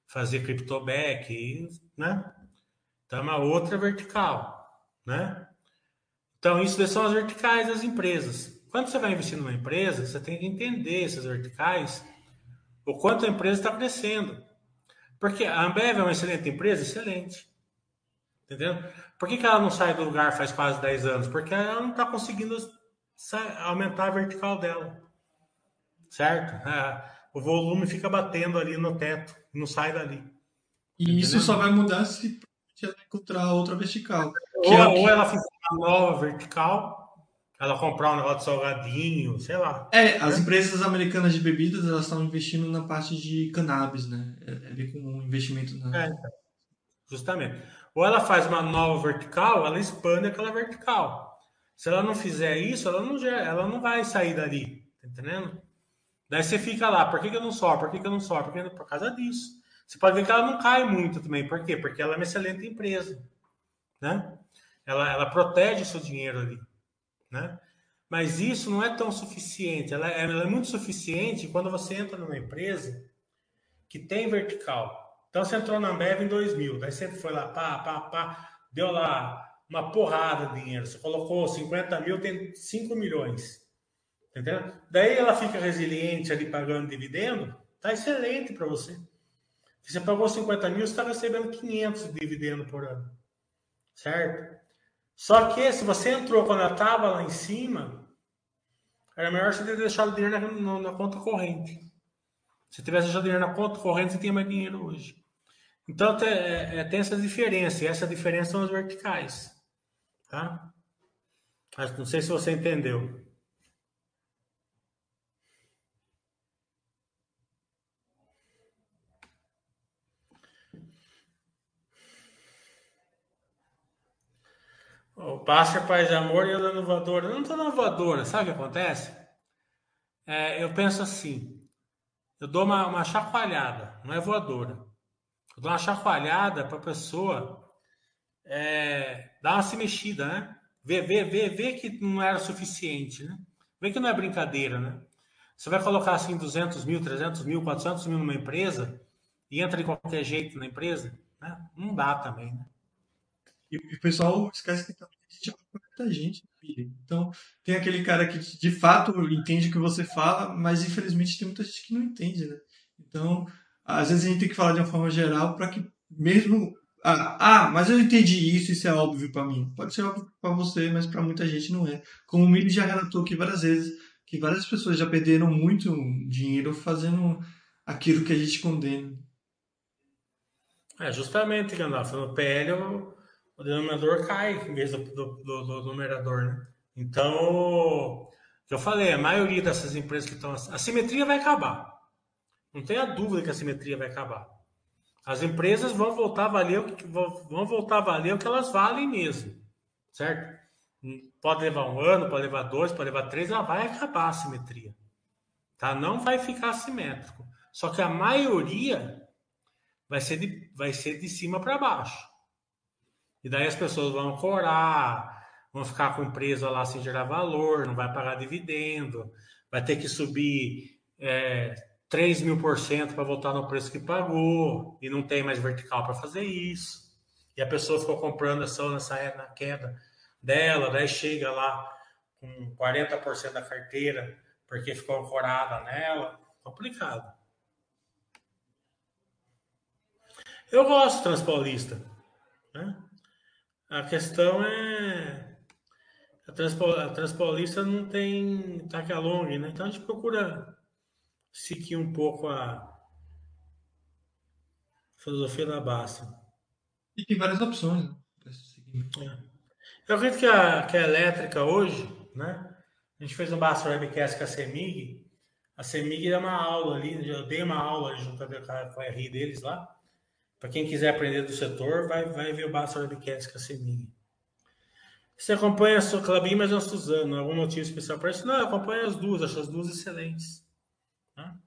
[0.09, 2.24] fazer criptoback, né?
[3.07, 4.68] Então é uma outra vertical,
[5.07, 5.46] né?
[6.38, 8.61] Então isso são as verticais das empresas.
[8.72, 12.05] Quando você vai investir numa empresa, você tem que entender essas verticais,
[12.84, 14.42] o quanto a empresa está crescendo.
[15.20, 17.48] Porque a Ambev é uma excelente empresa, excelente.
[18.44, 18.76] Entendeu?
[19.20, 21.28] Por que, que ela não sai do lugar faz quase 10 anos?
[21.28, 22.57] Porque ela não está conseguindo
[23.61, 25.00] aumentar a vertical dela.
[26.12, 26.62] Certo?
[27.34, 30.22] O volume fica batendo ali no teto, não sai dali.
[30.98, 31.20] E Entendeu?
[31.20, 32.38] isso só vai mudar se
[32.82, 34.30] ela encontrar outra vertical.
[34.56, 37.26] Ou, é ou ela fizer uma nova vertical,
[37.58, 39.88] ela comprar um negócio de salgadinho, sei lá.
[39.94, 44.36] É, as empresas americanas de bebidas, elas estão investindo na parte de cannabis, né?
[44.46, 46.04] É, é bem comum um investimento na...
[46.04, 46.30] É, então.
[47.08, 47.62] justamente.
[47.94, 51.40] Ou ela faz uma nova vertical, ela expande aquela vertical.
[51.74, 55.58] Se ela não fizer isso, ela não, ela não vai sair dali, tá entendendo?
[56.33, 57.80] Daí você fica lá, por que, que eu não sobe?
[57.80, 58.51] Por que, que eu não sobe?
[58.51, 59.61] Porque, por causa disso.
[59.87, 61.47] Você pode ver que ela não cai muito também.
[61.47, 61.76] Por quê?
[61.76, 63.22] Porque ela é uma excelente empresa.
[64.01, 64.39] Né?
[64.87, 66.59] Ela, ela protege o seu dinheiro ali.
[67.30, 67.61] Né?
[68.09, 69.93] Mas isso não é tão suficiente.
[69.93, 73.05] Ela, é, ela é muito suficiente quando você entra numa empresa
[73.87, 75.26] que tem vertical.
[75.28, 78.91] Então você entrou na Ambev em 2000, daí você foi lá, pá, pá, pá, deu
[78.91, 80.87] lá uma porrada de dinheiro.
[80.87, 83.61] Você colocou 50 mil, tem 5 milhões.
[84.33, 84.72] Entendeu?
[84.91, 88.99] Daí ela fica resiliente ali pagando dividendo, tá excelente para você.
[89.83, 93.11] Você pagou 50 mil, você está recebendo 500 de dividendo por ano.
[93.95, 94.59] Certo?
[95.14, 98.09] Só que se você entrou quando ela estava lá em cima,
[99.14, 101.93] era melhor você ter deixado o dinheiro na, na, na conta corrente.
[102.70, 105.22] Se tivesse deixado dinheiro na conta corrente, você tinha mais dinheiro hoje.
[105.87, 109.51] Então tem, é, é, tem essa diferença, e essa diferença são as verticais.
[110.26, 110.72] Tá?
[111.76, 113.22] Mas não sei se você entendeu.
[125.24, 125.72] O Paz
[126.08, 127.26] de Amor e eu dando voadora.
[127.26, 129.16] Eu não estou dando voadora, sabe o que acontece?
[130.26, 131.64] É, eu penso assim,
[132.40, 134.72] eu dou uma, uma chacoalhada, não é voadora.
[135.56, 137.72] Eu dou uma chacoalhada para a pessoa
[138.44, 140.56] é, dar uma se mexida, né?
[140.82, 143.38] Ver, ver, ver, ver que não era suficiente, né?
[143.80, 145.00] Ver que não é brincadeira, né?
[145.56, 149.00] Você vai colocar assim 200 mil, 300 mil, 400 mil numa empresa
[149.48, 151.64] e entra de qualquer jeito na empresa, né?
[151.76, 152.66] Não dá também, né?
[153.72, 155.54] E o pessoal esquece que também a gente
[156.02, 156.42] muita gente
[157.04, 157.30] Então,
[157.64, 161.64] tem aquele cara que de fato entende o que você fala, mas infelizmente tem muita
[161.64, 162.56] gente que não entende, né?
[163.00, 163.46] Então,
[163.84, 167.64] às vezes a gente tem que falar de uma forma geral para que mesmo ah,
[167.64, 169.72] ah, mas eu entendi isso, isso é óbvio para mim.
[169.74, 172.00] Pode ser óbvio para você, mas para muita gente não é.
[172.26, 173.92] Como o Mili já relatou aqui várias vezes,
[174.24, 175.92] que várias pessoas já perderam muito
[176.28, 177.40] dinheiro fazendo
[177.84, 179.18] aquilo que a gente condena.
[181.00, 183.14] É, justamente, Gandalf, no PL eu
[183.62, 186.66] o denominador cai em vez do, do, do, do numerador, né?
[186.96, 188.28] Então,
[188.68, 190.52] eu falei, a maioria dessas empresas que estão.
[190.52, 191.96] A simetria vai acabar.
[192.74, 194.48] Não tenha dúvida que a simetria vai acabar.
[195.24, 198.72] As empresas vão voltar a valer o que, vão voltar a valer o que elas
[198.72, 199.54] valem mesmo.
[200.10, 200.60] Certo?
[201.40, 204.94] Pode levar um ano, pode levar dois, pode levar três, ela vai acabar a simetria.
[205.78, 205.94] Tá?
[205.94, 207.46] Não vai ficar simétrico.
[207.72, 209.22] Só que a maioria
[210.08, 212.32] vai ser de, vai ser de cima para baixo.
[213.43, 217.95] E daí as pessoas vão corar, vão ficar com empresa lá sem gerar valor, não
[217.95, 219.32] vai pagar dividendo,
[219.70, 221.74] vai ter que subir é,
[222.09, 226.05] 3 mil por cento para voltar no preço que pagou, e não tem mais vertical
[226.05, 227.11] para fazer isso.
[227.57, 229.95] E a pessoa ficou comprando ação nessa na queda
[230.43, 231.90] dela, daí chega lá
[232.40, 234.36] com 40% da carteira,
[234.66, 236.38] porque ficou ancorada nela.
[236.62, 237.32] Complicado.
[240.70, 242.01] Eu gosto Transpaulista.
[242.74, 242.97] Né?
[243.93, 245.55] A questão é.
[246.49, 249.68] A, Transpo, a Transpaulista não tem taca long, né?
[249.68, 250.74] Então a gente procura
[251.53, 252.90] seguir um pouco a
[255.18, 256.26] filosofia da Basta.
[257.18, 258.16] E tem várias opções, né?
[259.20, 259.53] É.
[260.09, 262.74] Eu acredito que a, que a elétrica hoje, né?
[263.20, 265.22] A gente fez um Basta Webcast com a CEMIG.
[265.76, 269.61] A CEMIG é uma aula ali, eu dei uma aula junto com a RI deles
[269.61, 269.86] lá
[270.62, 274.06] Para quem quiser aprender do setor, vai, vai ver o Basta Webcast Seminha.
[275.36, 277.36] Você acompanha a sua Clabin, mas a Suzano.
[277.36, 278.46] Algum motivo especial para isso?
[278.46, 280.64] Não, eu acompanho as duas, acho as duas excelentes.
[281.34, 281.58] Tá?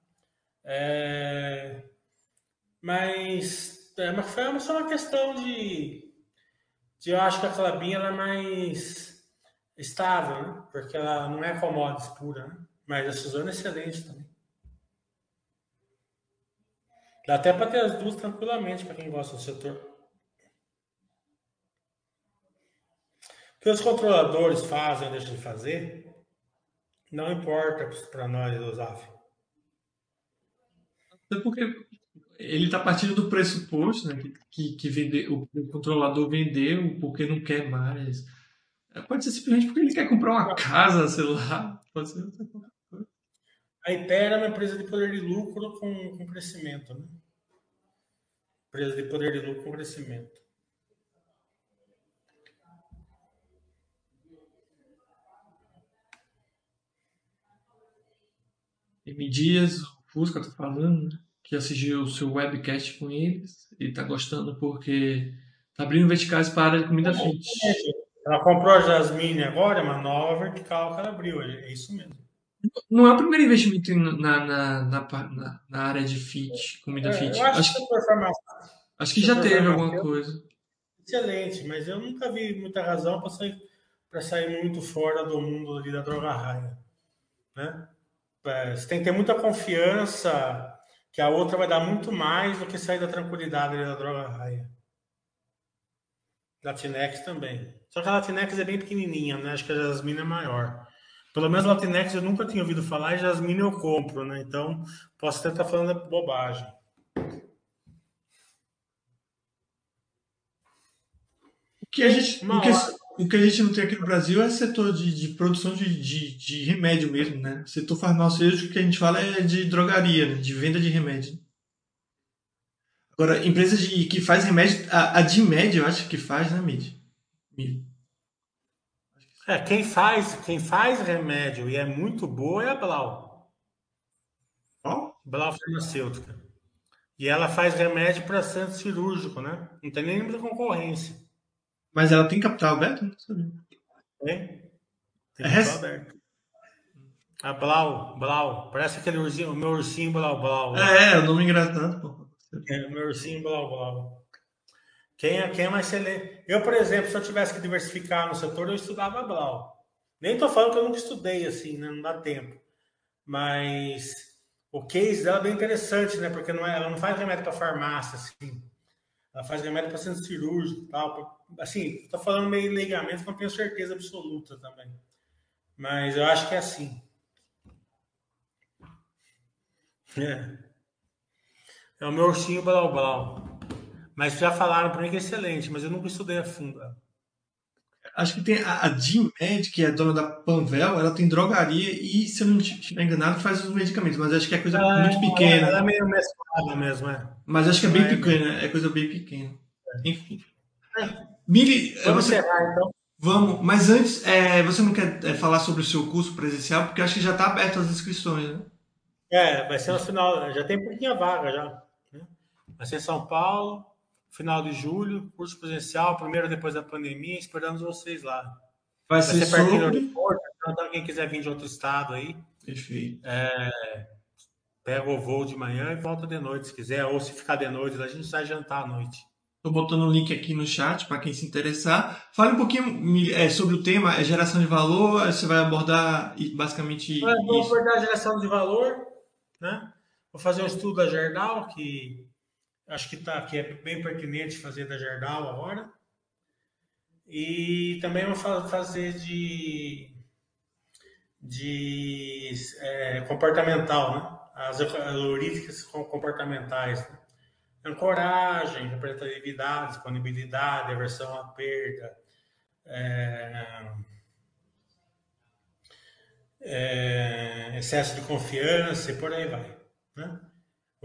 [0.64, 1.84] É...
[2.80, 6.10] Mas, é, mas foi só uma questão de,
[6.98, 7.10] de.
[7.10, 9.28] Eu acho que a Clabin ela é mais
[9.76, 10.68] estável, né?
[10.72, 12.56] porque ela não é commodities pura, né?
[12.86, 14.26] mas a Suzano é excelente também.
[17.26, 19.74] Dá até para ter as duas tranquilamente, para quem gosta do setor.
[23.56, 26.14] O que os controladores fazem ou deixam de fazer,
[27.10, 29.08] não importa para nós do ZAF.
[31.28, 31.86] Até porque
[32.38, 37.68] ele está partindo do pressuposto né, que, que o, o controlador vendeu porque não quer
[37.68, 38.24] mais.
[39.08, 41.82] Pode ser simplesmente porque ele quer comprar uma casa, sei lá.
[41.92, 42.70] Pode ser outra coisa.
[43.84, 47.06] A Ipera é uma empresa de poder de lucro com, com crescimento, né?
[48.76, 50.38] Empresa de poder de lucro com crescimento.
[59.06, 59.30] M.
[59.30, 61.18] Dias, o Fusca tá falando, né?
[61.42, 65.32] que assistiu o seu webcast com eles e tá gostando porque
[65.74, 67.48] tá abrindo verticais para a área de comida fit.
[68.26, 72.25] Ela comprou a Jasmine agora, uma nova vertical que ela abriu, é isso mesmo.
[72.90, 77.40] Não é o primeiro investimento na, na, na, na, área de fit, comida é, fit.
[77.40, 77.94] acho, acho, que,
[78.98, 80.42] acho que já teve alguma coisa.
[81.06, 83.56] Excelente, mas eu nunca vi muita razão para sair,
[84.20, 86.78] sair muito fora do mundo ali da droga raia.
[87.54, 87.88] Né?
[88.74, 90.72] Você tem que ter muita confiança
[91.12, 94.68] que a outra vai dar muito mais do que sair da tranquilidade da droga raia.
[96.62, 97.72] Latinex também.
[97.88, 99.52] Só que a Latinex é bem pequenininha, né?
[99.52, 100.85] Acho que a Jasmine é maior.
[101.36, 104.40] Pelo menos Latinex eu nunca tinha ouvido falar e Jasmine eu compro, né?
[104.40, 104.82] Então
[105.18, 106.66] posso até estar falando bobagem.
[111.82, 114.40] O que a gente, o que, o que, a gente não tem aqui no Brasil
[114.40, 117.62] é setor de, de produção de, de, de, remédio mesmo, né?
[117.66, 120.34] Setor farmacêutico que a gente fala é de drogaria, né?
[120.36, 121.38] de venda de remédio.
[123.12, 126.94] Agora, empresa de, que faz remédio, a, a Dimed, eu acho que faz, né, Mid?
[127.54, 127.85] Mid.
[129.46, 133.52] É, quem faz, quem faz remédio e é muito boa é a Blau.
[134.82, 135.20] Qual?
[135.24, 136.34] Blau Farmacêutica.
[137.18, 139.68] E ela faz remédio para centro cirúrgico, né?
[139.82, 141.16] Não tem nem muita concorrência.
[141.94, 143.04] Mas ela tem capital aberto?
[143.04, 143.52] Não sabia.
[144.20, 144.48] Tem.
[145.36, 146.16] Tem é capital aberto.
[147.42, 148.70] A Blau, Blau.
[148.72, 150.76] Parece aquele ursinho, o meu ursinho Blau Blau.
[150.76, 152.28] É, é, o nome engraçado, pô.
[152.68, 154.15] É, o meu ursinho Blau Blau.
[155.16, 156.44] Quem é, quem é mais excelente?
[156.46, 159.74] Eu, por exemplo, se eu tivesse que diversificar no setor, eu estudava Blau.
[160.20, 161.90] Nem estou falando que eu nunca estudei assim, né?
[161.90, 162.60] não dá tempo.
[163.24, 164.14] Mas
[164.70, 166.28] o case dela é bem interessante, né?
[166.28, 168.62] Porque não é, ela não faz remédio para farmácia, assim.
[169.34, 171.46] Ela faz remédio para centro cirúrgico e tal.
[171.60, 174.94] Assim, estou falando meio leigamente, não tenho certeza absoluta também.
[175.76, 177.02] Mas eu acho que é assim.
[180.18, 180.58] É.
[182.00, 183.55] É o meu ursinho Blau Blau.
[184.16, 186.80] Mas já falaram para mim que é excelente, mas eu nunca estudei a fundo.
[188.16, 192.26] Acho que tem a, a Med, que é dona da Panvel, ela tem drogaria e,
[192.26, 195.20] se eu não estiver enganado, faz os medicamentos, mas acho que é coisa ah, muito
[195.20, 195.68] pequena.
[195.68, 197.28] Ela é meio mesclada mesmo, é.
[197.44, 199.50] Mas acho que é bem é, pequena, é coisa bem pequena.
[199.94, 200.08] É.
[200.08, 200.42] Enfim.
[201.46, 202.38] Mili, vamos você...
[202.38, 202.90] encerrar então.
[203.18, 206.86] Vamos, mas antes, é, você não quer é, falar sobre o seu curso presencial?
[206.86, 208.60] Porque acho que já está aberto as inscrições, né?
[209.30, 211.82] É, vai ser no final, já tem pouquinha vaga já.
[212.12, 212.20] Né?
[212.76, 213.84] Vai ser em São Paulo,
[214.30, 218.42] final de julho, curso presencial, primeiro depois da pandemia, esperamos vocês lá.
[219.08, 220.00] Vai, Vai ser, ser pertinho sobre...
[220.00, 223.20] do aeroporto, então quem quiser vir de outro estado aí, Perfeito.
[223.24, 223.70] É,
[224.84, 227.68] pega o voo de manhã e volta de noite, se quiser, ou se ficar de
[227.68, 229.18] noite, a gente sai jantar à noite.
[229.58, 232.28] Estou botando o um link aqui no chat para quem se interessar.
[232.32, 237.20] Fale um pouquinho é, sobre o tema, é geração de valor, você vai abordar basicamente
[237.20, 238.96] Eu Vou abordar a geração de valor,
[239.60, 239.92] né?
[240.32, 242.25] Vou fazer um estudo da Gerdau, que
[242.88, 245.90] Acho que, tá, que é bem pertinente fazer da Gerdau agora.
[247.26, 250.14] E também vou fazer de,
[251.40, 254.36] de é, comportamental, né?
[254.54, 257.00] As heurísticas comportamentais.
[257.10, 257.18] Né?
[257.84, 262.16] Ancoragem, representatividade, disponibilidade, aversão à perda,
[262.86, 263.92] é,
[266.60, 269.76] é, excesso de confiança e por aí vai.
[270.16, 270.40] Né?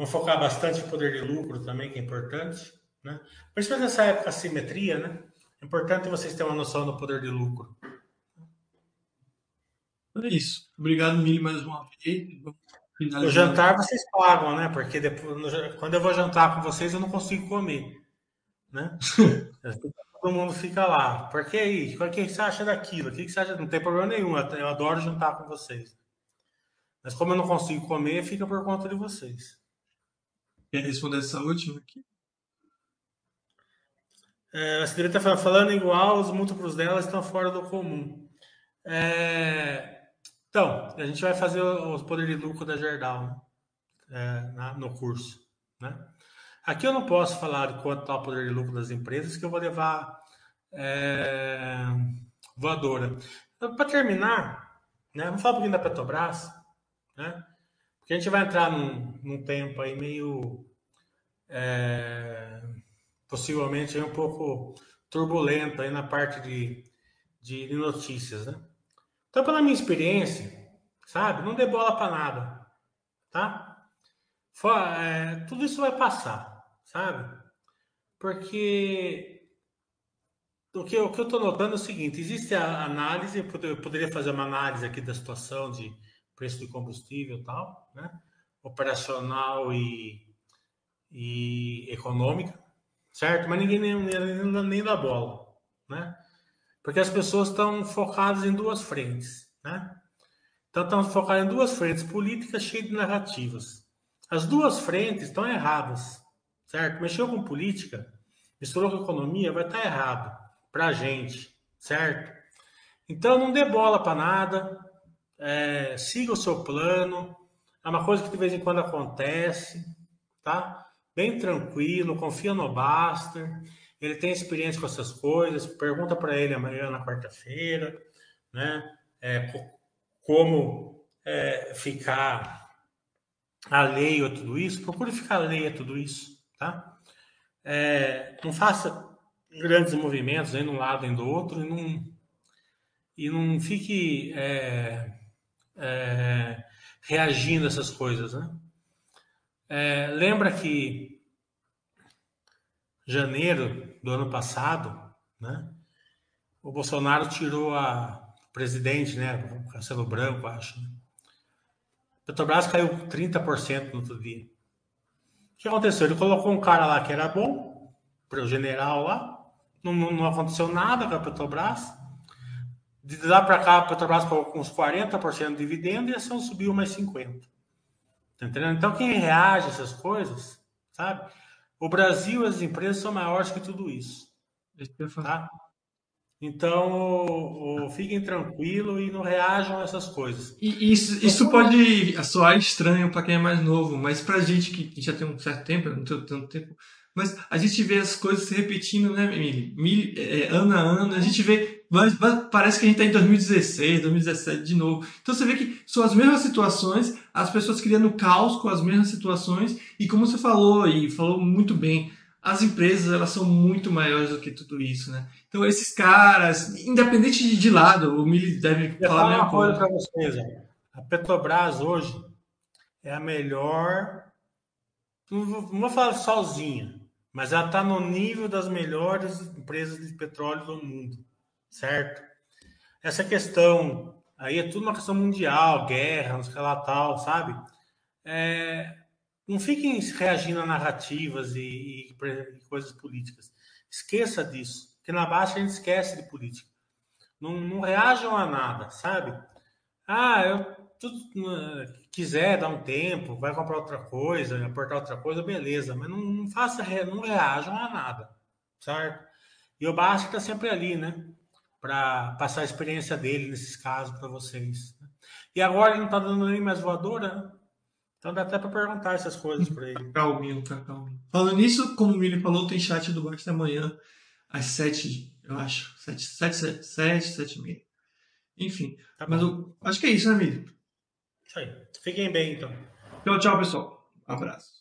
[0.01, 2.73] Vamos focar bastante em poder de lucro também, que é importante.
[3.03, 3.19] Né?
[3.53, 5.19] Principalmente nessa época assimetria, né?
[5.61, 7.77] É importante vocês terem uma noção do poder de lucro.
[10.17, 10.71] É isso.
[10.75, 12.27] Obrigado, Mili, mais uma vez.
[12.99, 14.69] O jantar vocês pagam, né?
[14.69, 18.01] Porque depois, quando eu vou jantar com vocês, eu não consigo comer.
[18.71, 18.97] Né?
[20.19, 21.27] Todo mundo fica lá.
[21.27, 21.95] Por que aí?
[21.95, 23.09] O que você acha daquilo?
[23.09, 23.55] O que você acha?
[23.55, 24.35] Não tem problema nenhum.
[24.35, 25.95] Eu adoro jantar com vocês.
[27.03, 29.60] Mas como eu não consigo comer, fica por conta de vocês.
[30.71, 32.01] Quer responder essa última aqui?
[34.53, 38.29] É, a Cidrita está falando igual, os múltiplos dela estão fora do comum.
[38.85, 40.01] É,
[40.49, 43.37] então, a gente vai fazer os poderes de lucro da Gerdau né?
[44.11, 45.39] é, na, no curso.
[45.79, 45.93] Né?
[46.63, 49.43] Aqui eu não posso falar de quanto está o poder de lucro das empresas, que
[49.43, 50.17] eu vou levar
[50.73, 51.85] é,
[52.55, 53.17] voadora.
[53.59, 54.79] Para terminar,
[55.13, 56.49] né, vamos falar um pouquinho da Petrobras,
[57.17, 57.43] né?
[58.13, 60.65] A gente vai entrar num, num tempo aí meio.
[61.47, 62.61] É,
[63.31, 64.75] possivelmente um pouco
[65.09, 66.83] turbulento aí na parte de,
[67.41, 68.61] de, notícias, né?
[69.29, 70.69] Então, pela minha experiência,
[71.07, 72.67] sabe, não dê bola para nada,
[73.31, 73.87] tá?
[74.53, 77.41] For, é, tudo isso vai passar, sabe?
[78.19, 79.49] Porque
[80.75, 84.11] o que, o que eu estou notando é o seguinte: existe a análise, eu poderia
[84.11, 85.89] fazer uma análise aqui da situação de
[86.41, 88.09] preço de combustível e tal, né?
[88.63, 90.25] Operacional e,
[91.11, 92.59] e econômica
[93.11, 93.49] certo?
[93.49, 95.45] Mas ninguém nem, nem, nem dá bola,
[95.89, 96.15] né?
[96.83, 99.95] Porque as pessoas estão focadas em duas frentes, né?
[100.69, 103.85] Então estão focadas em duas frentes políticas cheias de narrativas.
[104.29, 106.21] As duas frentes estão erradas,
[106.65, 107.01] certo?
[107.01, 108.05] Mexeu com política,
[108.59, 110.35] misturou com economia, vai estar errado
[110.71, 112.31] para a gente, certo?
[113.07, 114.90] Então não dê bola para nada,
[115.41, 117.35] é, siga o seu plano,
[117.83, 119.83] é uma coisa que de vez em quando acontece,
[120.43, 120.81] tá?
[121.15, 123.49] bem tranquilo, confia no Baster,
[123.99, 127.95] ele tem experiência com essas coisas, pergunta para ele amanhã na quarta-feira,
[128.53, 128.83] né?
[129.21, 129.53] É,
[130.21, 132.69] como é, ficar
[133.69, 136.97] alheio a tudo isso, procure ficar alheio a tudo isso, tá?
[137.63, 139.07] É, não faça
[139.51, 142.03] grandes movimentos nem de um lado nem do outro e não,
[143.17, 145.20] e não fique é,
[145.75, 146.63] é,
[147.01, 148.49] reagindo a essas coisas, né?
[149.69, 151.21] É, lembra que
[153.07, 155.69] janeiro do ano passado, né?
[156.61, 158.21] O Bolsonaro tirou a
[158.53, 159.35] presidente, né?
[159.65, 160.79] O Castelo Branco, acho.
[160.79, 160.89] Né?
[162.25, 164.43] Petrobras caiu 30% no outro dia.
[164.43, 166.07] O que aconteceu?
[166.07, 167.93] Ele colocou um cara lá que era bom,
[168.29, 169.37] para o general lá.
[169.83, 171.93] Não, não, aconteceu nada com a Petrobras.
[173.03, 176.73] De lá para cá, a Petrobras colocou uns 40% de dividendo e a ação subiu
[176.73, 177.41] mais 50%.
[178.37, 178.77] Tá entendendo?
[178.77, 180.59] Então, quem reage a essas coisas,
[180.93, 181.31] sabe?
[181.79, 184.27] O Brasil, as empresas são maiores que tudo isso.
[185.15, 185.49] Tá?
[186.41, 190.57] Então, fiquem tranquilos e não reajam a essas coisas.
[190.59, 194.99] E isso, isso pode soar estranho para quem é mais novo, mas para gente que
[194.99, 196.75] já tem um certo tempo, não tenho tanto tempo,
[197.13, 200.13] mas a gente vê as coisas se repetindo, né, Emílio?
[200.17, 201.80] É, ano a ano, a gente vê.
[201.91, 202.15] Mas,
[202.49, 205.05] parece que a gente está em 2016, 2017 de novo.
[205.21, 209.09] Então você vê que são as mesmas situações, as pessoas criando caos com as mesmas
[209.09, 212.09] situações, e como você falou, e falou muito bem,
[212.41, 215.27] as empresas elas são muito maiores do que tudo isso, né?
[215.49, 219.89] Então esses caras, independente de, de lado, o Mili deve Eu falar uma coisa para
[219.89, 220.35] vocês.
[220.93, 222.23] A Petrobras hoje
[223.03, 224.23] é a melhor,
[225.29, 227.01] não vou falar sozinha,
[227.33, 231.17] mas ela está no nível das melhores empresas de petróleo do mundo,
[231.71, 232.21] certo?
[233.01, 237.55] Essa questão aí é tudo uma questão mundial, guerra, não sei lá tal, sabe?
[238.23, 238.95] É,
[239.47, 243.51] não fiquem reagindo a narrativas e, e, e, coisas políticas.
[243.89, 246.69] Esqueça disso, porque na baixa a gente esquece de política.
[247.39, 249.35] Não, não reajam a nada, sabe?
[250.07, 251.17] Ah, eu tudo,
[252.11, 256.47] quiser dar um tempo, vai comprar outra coisa, aportar outra coisa, beleza, mas não, não
[256.51, 258.29] faça, não reajam a nada,
[258.79, 259.25] certo?
[259.79, 261.27] E o Basque está sempre ali, né?
[261.81, 264.95] Para passar a experiência dele nesses casos para vocês.
[265.01, 265.09] Né?
[265.55, 267.51] E agora ele não está dando nem mais voadora, né?
[268.19, 270.11] Então dá até para perguntar essas coisas para ele.
[270.11, 271.19] Tá calminho, tá calminho.
[271.31, 273.97] Falando nisso, como o Mili falou, tem chat do Basque amanhã
[274.47, 275.97] às sete, eu acho.
[275.97, 277.81] Sete, sete, sete, sete, sete e meia.
[278.59, 280.69] Enfim, tá mas eu acho que é isso, né, Mili?
[281.47, 281.75] Isso aí.
[282.03, 282.71] Fiquem bem, então.
[283.23, 284.13] Tchau, tchau, pessoal.
[284.29, 284.80] Um abraço.